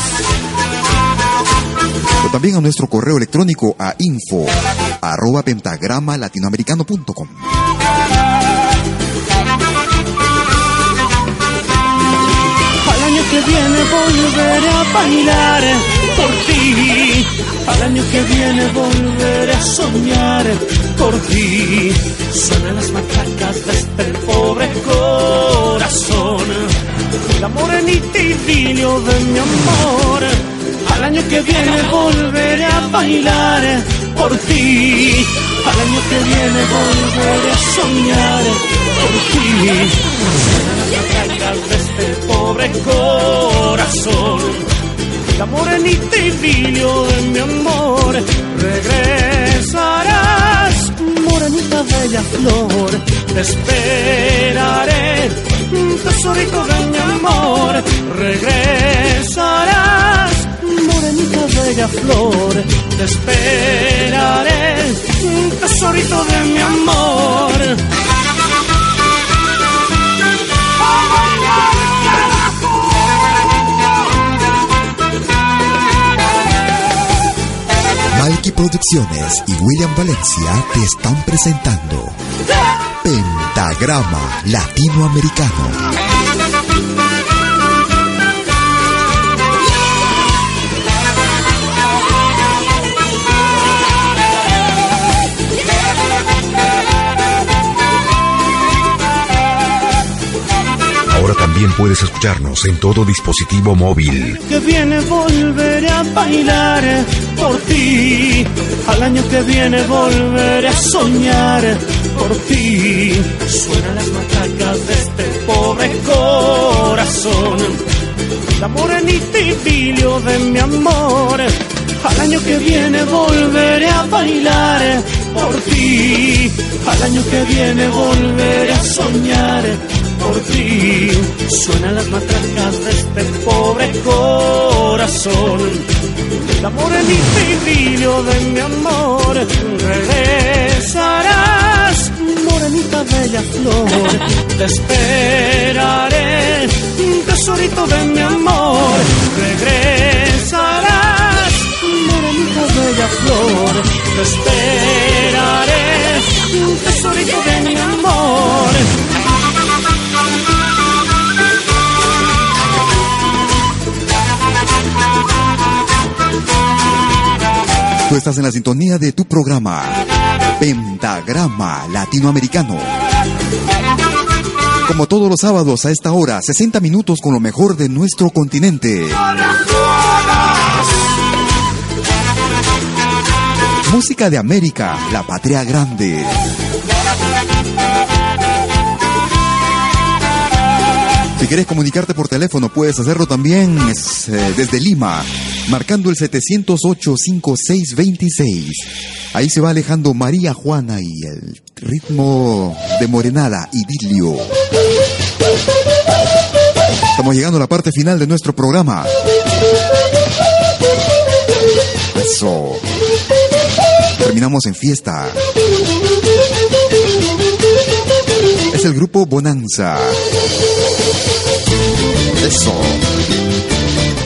O 2.27 2.31
también 2.31 2.57
a 2.57 2.61
nuestro 2.61 2.89
correo 2.89 3.17
electrónico 3.17 3.77
a 3.79 3.95
info 3.99 4.45
arroba 5.01 5.43
pentagrama 5.43 6.19
latinoamericano.com. 6.19 7.70
que 13.41 13.51
viene 13.51 13.79
volveré 13.85 14.69
a 14.69 14.83
bailar 14.93 15.63
por 16.17 16.31
ti. 16.47 17.27
Al 17.67 17.83
año 17.83 18.03
que 18.11 18.23
viene 18.23 18.67
volveré 18.69 19.53
a 19.53 19.63
soñar 19.63 20.47
por 20.99 21.15
ti. 21.23 21.93
Suenan 22.33 22.77
las 22.77 22.91
matracas 22.91 23.67
de 23.67 23.73
este 23.73 24.05
pobre 24.27 24.69
corazón. 24.85 26.47
La 27.41 27.49
morenita 27.49 28.19
y 28.19 28.35
vidrio 28.47 29.01
de 29.01 29.21
mi 29.21 29.39
amor. 29.39 30.23
Al 30.95 31.05
año 31.05 31.23
que 31.29 31.41
viene 31.41 31.83
volveré 31.91 32.65
a 32.65 32.81
bailar 32.93 33.63
por 34.17 34.37
ti. 34.37 35.25
Al 35.71 35.81
año 35.81 36.01
que 36.11 36.19
viene 36.31 36.61
volveré 36.77 37.53
a 37.53 37.59
soñar 37.77 38.45
por 38.99 39.13
ti. 39.33 40.11
Pobre 42.51 42.71
corazón. 42.83 44.41
La 45.39 45.47
morenita 45.47 46.17
y 46.17 46.31
vidrio 46.43 47.05
de 47.07 47.23
mi 47.33 47.39
amor. 47.39 48.13
Regresarás, 48.69 49.73
morenita 51.29 51.83
bella 51.83 52.23
flor. 52.35 52.91
Te 53.35 53.41
esperaré, 53.41 55.31
tesorito 56.05 56.61
de 56.71 56.79
mi 56.93 56.99
amor. 56.99 57.73
Regresarás, 58.25 59.29
morenita 60.89 61.43
bella 61.59 61.89
flor. 61.89 62.55
Te 62.99 63.05
esperaré, 63.05 64.65
tesorito 65.61 66.19
de 66.25 66.39
mi 66.53 66.61
amor. 66.75 67.59
Malky 78.31 78.53
Producciones 78.53 79.43
y 79.49 79.55
William 79.61 79.93
Valencia 79.97 80.65
te 80.73 80.85
están 80.85 81.21
presentando 81.25 82.15
Pentagrama 83.03 84.43
Latinoamericano. 84.45 86.60
También 101.61 101.77
puedes 101.77 102.03
escucharnos 102.03 102.65
en 102.65 102.77
todo 102.79 103.05
dispositivo 103.05 103.77
móvil. 103.77 104.39
que 104.49 104.59
viene 104.61 104.99
volveré 105.01 105.91
a 105.91 106.03
bailar 106.15 106.83
por 107.39 107.55
ti. 107.59 108.47
Al 108.87 109.03
año 109.03 109.23
que 109.29 109.43
viene 109.43 109.83
volveré 109.83 110.69
a 110.69 110.73
soñar 110.73 111.63
por 112.19 112.35
ti. 112.49 113.13
Suenan 113.47 113.95
las 113.95 114.09
matacas 114.09 114.87
de 114.87 114.95
este 114.95 115.25
pobre 115.47 115.91
corazón. 116.07 117.59
La 118.59 118.69
morenita 118.69 119.39
y 119.39 119.53
vidrio 119.63 120.19
de 120.21 120.39
mi 120.39 120.59
amor. 120.61 121.43
Al 121.43 122.21
año 122.21 122.41
que 122.43 122.57
viene 122.57 123.05
volveré 123.05 123.87
a 123.87 124.03
bailar 124.05 125.03
por 125.35 125.55
ti. 125.61 126.51
Al 126.87 127.03
año 127.03 127.23
que 127.31 127.45
viene 127.45 127.87
volveré 127.89 128.73
a 128.73 128.83
soñar 128.83 129.65
por 130.31 130.39
ti. 130.43 131.11
Suenan 131.65 131.95
las 131.97 132.07
matracas 132.09 132.85
de 132.85 132.91
este 132.91 133.25
pobre 133.45 133.91
corazón. 134.05 135.61
La 136.63 136.71
morenita 136.71 137.41
y 137.51 137.55
vidrio 137.69 138.23
de 138.23 138.41
mi 138.53 138.61
amor. 138.61 139.35
Regresarás, 139.93 141.97
morenita 142.49 143.03
bella 143.03 143.43
flor. 143.55 144.09
Te 144.59 144.65
esperaré, 144.65 146.69
tesorito 147.27 147.87
de 147.87 148.05
mi 148.05 148.21
amor. 148.21 148.99
Regresarás, 149.47 151.53
morenita 152.09 152.63
bella 152.79 153.09
flor. 153.21 153.73
Te 154.17 154.23
esperaré, 154.31 155.85
tesorito 156.85 157.39
de 157.49 157.57
mi 157.67 157.75
amor. 157.77 158.71
Tú 168.11 168.17
estás 168.17 168.37
en 168.39 168.43
la 168.43 168.51
sintonía 168.51 168.99
de 168.99 169.13
tu 169.13 169.25
programa 169.25 169.85
Pentagrama 170.59 171.87
Latinoamericano. 171.93 172.77
Como 174.89 175.07
todos 175.07 175.31
los 175.31 175.39
sábados 175.41 175.85
a 175.85 175.93
esta 175.93 176.11
hora, 176.11 176.41
60 176.43 176.81
minutos 176.81 177.21
con 177.23 177.35
lo 177.35 177.39
mejor 177.39 177.77
de 177.77 177.89
nuestro 177.89 178.31
continente. 178.31 179.07
Música 183.93 184.29
de 184.29 184.39
América, 184.39 184.99
la 185.13 185.23
patria 185.23 185.63
grande. 185.63 186.27
Si 191.41 191.47
quieres 191.47 191.67
comunicarte 191.67 192.13
por 192.13 192.29
teléfono, 192.29 192.69
puedes 192.69 193.01
hacerlo 193.01 193.27
también 193.27 193.79
eh, 193.79 193.95
desde 194.59 194.79
Lima, 194.79 195.25
marcando 195.71 196.11
el 196.11 196.17
708-5626. 196.17 198.71
Ahí 199.33 199.49
se 199.49 199.63
va 199.63 199.71
alejando 199.71 200.13
María 200.13 200.53
Juana 200.53 200.99
y 201.01 201.25
el 201.25 201.59
ritmo 201.77 202.77
de 203.01 203.09
Morenada 203.09 203.71
y 203.73 203.87
Dilio. 203.87 204.37
Estamos 207.11 207.35
llegando 207.35 207.57
a 207.57 207.61
la 207.61 207.69
parte 207.69 207.91
final 207.91 208.19
de 208.19 208.27
nuestro 208.27 208.55
programa. 208.55 209.07
Eso. 212.23 212.73
Terminamos 214.19 214.67
en 214.67 214.75
fiesta. 214.75 215.33
Es 218.81 218.87
el 218.87 218.95
grupo 218.95 219.27
Bonanza. 219.27 219.99
Eso. 222.43 222.73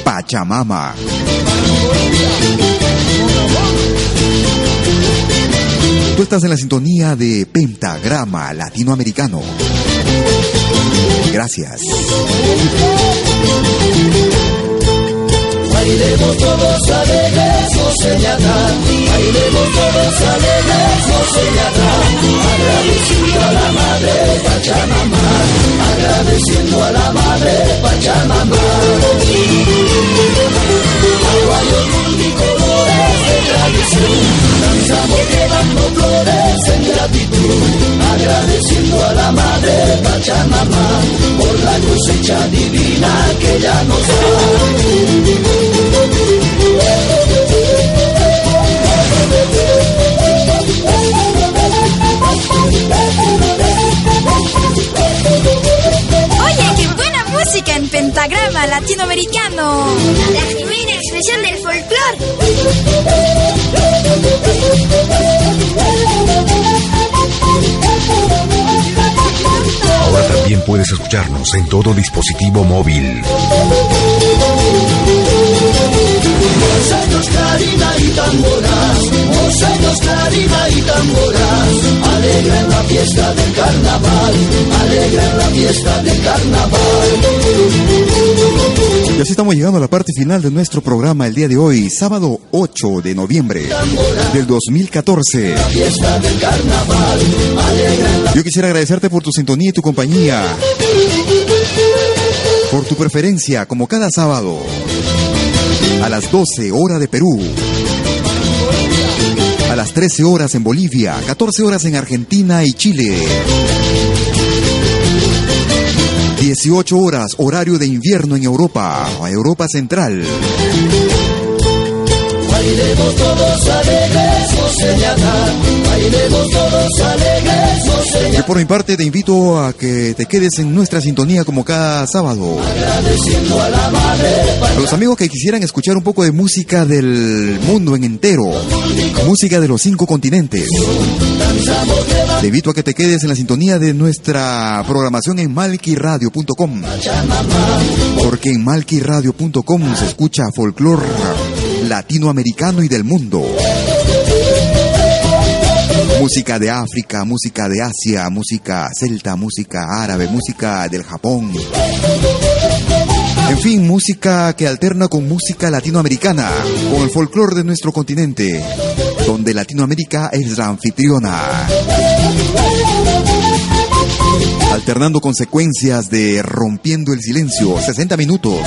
Pachamama. 0.04 0.94
Tú 6.16 6.22
estás 6.22 6.44
en 6.44 6.50
la 6.50 6.56
sintonía 6.56 7.16
de 7.16 7.46
Pentagrama 7.46 8.54
Latinoamericano. 8.54 9.42
Gracias. 11.32 11.80
Bailemos 15.84 16.36
todos 16.38 16.90
alegres, 16.96 17.76
no 17.76 17.90
señalar. 18.00 18.72
Bailemos 19.10 19.68
todos 19.76 20.14
alegres, 20.32 20.96
no 21.08 21.20
señalar. 21.36 22.08
Agradeciendo 22.54 23.38
a 23.44 23.52
la 23.52 23.68
madre 23.72 24.12
Pachamama. 24.44 25.24
Agradeciendo 25.92 26.84
a 26.84 26.90
la 26.90 27.12
madre 27.12 27.52
Pachamama. 27.82 28.56
Aguayos 31.34 31.86
multicolores 31.92 33.16
de 33.28 33.36
tradición. 33.52 34.16
Danzamos 34.62 35.22
llevando 35.32 35.82
flores 36.00 36.60
en 36.74 36.82
gratitud. 36.88 37.60
Agradeciendo 38.14 39.04
a 39.04 39.12
la 39.12 39.32
madre 39.32 40.00
Pachamama 40.02 40.86
por 41.38 41.54
la 41.60 41.76
cosecha 41.80 42.48
divina 42.48 43.10
que 43.38 43.56
ella 43.56 43.84
nos 43.84 44.08
da 44.08 45.73
en 57.76 57.88
pentagrama 57.88 58.66
latinoamericano. 58.66 59.86
La 60.32 60.40
genuina 60.42 60.92
expresión 60.94 61.42
del 61.42 61.56
folclore. 61.56 62.18
Ahora 70.02 70.28
también 70.28 70.62
puedes 70.64 70.90
escucharnos 70.92 71.54
en 71.54 71.68
todo 71.68 71.94
dispositivo 71.94 72.64
móvil. 72.64 73.22
Moseños, 76.64 77.28
clarina 77.28 77.92
y 77.98 78.08
tamboras, 78.08 78.98
moseños, 79.26 79.98
clarina 80.00 80.68
y 80.70 80.80
tamboras, 80.82 81.68
alegran 82.14 82.68
la 82.70 82.82
fiesta 82.84 83.34
del 83.34 83.52
carnaval, 83.52 84.34
alegran 84.80 85.38
la 85.38 85.46
fiesta 85.46 86.02
del 86.02 86.22
carnaval. 86.22 87.08
Y 89.16 89.20
así 89.20 89.30
estamos 89.30 89.54
llegando 89.54 89.78
a 89.78 89.80
la 89.80 89.88
parte 89.88 90.12
final 90.16 90.42
de 90.42 90.50
nuestro 90.50 90.80
programa 90.80 91.26
el 91.26 91.34
día 91.34 91.48
de 91.48 91.56
hoy, 91.56 91.88
sábado 91.88 92.40
8 92.50 93.00
de 93.02 93.14
noviembre 93.14 93.62
del 94.32 94.46
2014. 94.46 95.54
Fiesta 95.70 96.18
del 96.18 96.38
carnaval, 96.40 97.20
alegran 97.68 98.24
la 98.24 98.34
Yo 98.34 98.42
quisiera 98.42 98.68
agradecerte 98.68 99.08
por 99.10 99.22
tu 99.22 99.30
sintonía 99.30 99.70
y 99.70 99.72
tu 99.72 99.82
compañía, 99.82 100.42
por 102.70 102.84
tu 102.84 102.96
preferencia, 102.96 103.66
como 103.66 103.86
cada 103.86 104.10
sábado, 104.10 104.58
a 106.04 106.08
las 106.10 106.30
12 106.30 106.70
horas 106.70 107.00
de 107.00 107.08
Perú, 107.08 107.40
a 109.70 109.74
las 109.74 109.94
13 109.94 110.22
horas 110.24 110.54
en 110.54 110.62
Bolivia, 110.62 111.16
14 111.26 111.62
horas 111.62 111.82
en 111.86 111.96
Argentina 111.96 112.62
y 112.62 112.74
Chile. 112.74 113.16
18 116.38 116.98
horas, 116.98 117.32
horario 117.38 117.78
de 117.78 117.86
invierno 117.86 118.36
en 118.36 118.42
Europa, 118.42 119.08
Europa 119.30 119.66
Central. 119.66 120.22
Bailemos 122.50 123.16
todos 123.16 123.68
alegres, 123.70 124.53
Yo 128.34 128.46
por 128.46 128.58
mi 128.58 128.64
parte 128.64 128.96
te 128.96 129.04
invito 129.04 129.60
a 129.60 129.72
que 129.72 130.14
te 130.14 130.26
quedes 130.26 130.58
en 130.58 130.74
nuestra 130.74 131.00
sintonía 131.00 131.44
como 131.44 131.64
cada 131.64 132.06
sábado. 132.06 132.58
A 134.62 134.80
los 134.80 134.92
amigos 134.92 135.16
que 135.16 135.28
quisieran 135.28 135.62
escuchar 135.62 135.96
un 135.96 136.02
poco 136.02 136.24
de 136.24 136.32
música 136.32 136.84
del 136.84 137.58
mundo 137.66 137.94
en 137.96 138.04
entero, 138.04 138.44
música 139.26 139.60
de 139.60 139.68
los 139.68 139.82
cinco 139.82 140.06
continentes, 140.06 140.68
te 142.40 142.46
invito 142.46 142.70
a 142.70 142.74
que 142.74 142.82
te 142.82 142.94
quedes 142.94 143.22
en 143.22 143.28
la 143.28 143.36
sintonía 143.36 143.78
de 143.78 143.94
nuestra 143.94 144.84
programación 144.86 145.38
en 145.38 145.52
malquiradio.com, 145.52 146.82
porque 148.18 148.50
en 148.50 148.64
malquiradio.com 148.64 149.96
se 149.96 150.06
escucha 150.06 150.44
folclore 150.54 151.06
latinoamericano 151.88 152.82
y 152.82 152.88
del 152.88 153.04
mundo. 153.04 153.42
Música 156.24 156.58
de 156.58 156.70
África, 156.70 157.22
música 157.26 157.68
de 157.68 157.82
Asia, 157.82 158.30
música 158.30 158.88
celta, 158.98 159.36
música 159.36 160.02
árabe, 160.02 160.26
música 160.26 160.88
del 160.88 161.02
Japón. 161.02 161.52
En 163.50 163.58
fin, 163.58 163.86
música 163.86 164.56
que 164.56 164.66
alterna 164.66 165.08
con 165.08 165.28
música 165.28 165.70
latinoamericana, 165.70 166.50
con 166.90 167.02
el 167.02 167.10
folclore 167.10 167.56
de 167.56 167.64
nuestro 167.64 167.92
continente, 167.92 168.58
donde 169.26 169.52
Latinoamérica 169.52 170.30
es 170.32 170.56
la 170.56 170.68
anfitriona. 170.68 171.66
Alternando 174.72 175.20
consecuencias 175.20 176.08
de 176.08 176.42
Rompiendo 176.42 177.12
el 177.12 177.20
Silencio, 177.20 177.78
60 177.78 178.16
minutos, 178.16 178.60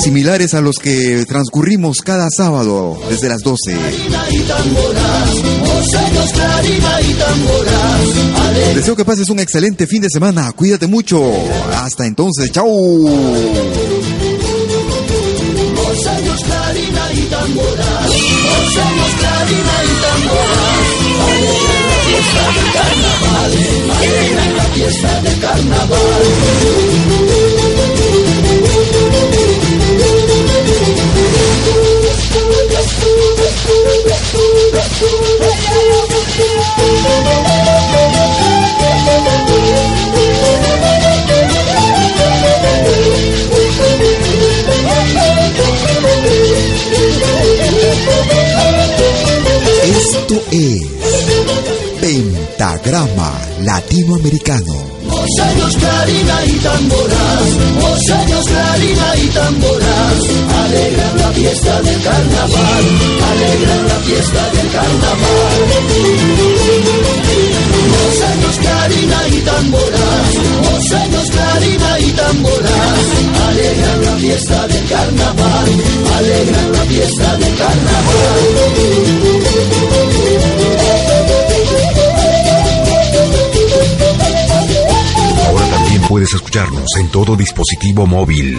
similares 0.00 0.54
a 0.54 0.60
los 0.60 0.76
que 0.76 1.24
transcurrimos 1.26 1.98
cada 1.98 2.28
sábado 2.30 2.98
desde 3.08 3.28
las 3.28 3.40
12. 3.42 3.72
y 3.72 4.40
tamboras, 4.40 5.34
Moseños, 5.60 6.32
clarina 6.32 7.00
y 7.00 7.14
tamboras, 7.14 8.00
alegran 8.46 8.74
Deseo 8.76 8.96
que 8.96 9.04
pases 9.04 9.28
un 9.30 9.40
excelente 9.40 9.86
fin 9.86 10.02
de 10.02 10.08
semana, 10.10 10.52
cuídate 10.52 10.86
mucho. 10.86 11.32
Hasta 11.74 12.06
entonces, 12.06 12.50
chao. 12.52 12.66
Fiesta 22.06 22.42
del 22.54 22.72
carnaval, 22.72 23.52
fiesta 24.74 25.20
del 25.22 25.40
carnaval. 25.40 27.27
Esto 49.84 50.42
es 50.50 50.86
Pentagrama 52.00 53.40
Latinoamericano. 53.60 54.97
Moseños, 55.28 55.76
clarina 55.76 56.46
y 56.46 56.52
tamboras, 56.52 57.44
Moseños, 57.82 58.46
clarina 58.46 59.16
y 59.22 59.26
tamboras, 59.26 60.20
alegran 60.64 61.18
la 61.18 61.32
fiesta 61.32 61.82
del 61.82 62.02
carnaval, 62.02 62.84
alegran 63.30 63.88
la 63.88 63.98
fiesta 64.06 64.50
del 64.54 64.70
carnaval. 64.70 65.60
Moseños, 67.92 68.56
clarina 68.58 69.28
y 69.28 69.40
tamboras, 69.42 70.34
Moseños, 70.64 71.30
clarina 71.30 72.00
y 72.00 72.10
tamboras, 72.12 73.04
alegran 73.48 74.04
la 74.06 74.16
fiesta 74.16 74.66
del 74.66 74.88
carnaval, 74.88 75.68
alegran 76.16 76.72
la 76.72 76.84
fiesta 76.84 77.36
del 77.36 77.54
carnaval. 77.54 79.17
Puedes 86.18 86.34
escucharnos 86.34 86.96
en 86.98 87.08
todo 87.12 87.36
dispositivo 87.36 88.04
móvil. 88.04 88.58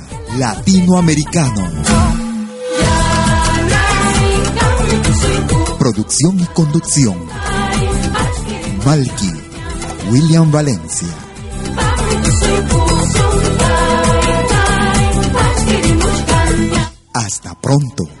Latinoamericano. 0.37 1.69
Producción 5.77 6.39
y 6.39 6.45
conducción. 6.45 7.17
Malky, 8.85 9.31
William 10.09 10.51
Valencia. 10.51 11.07
Hasta 17.13 17.53
pronto. 17.55 18.20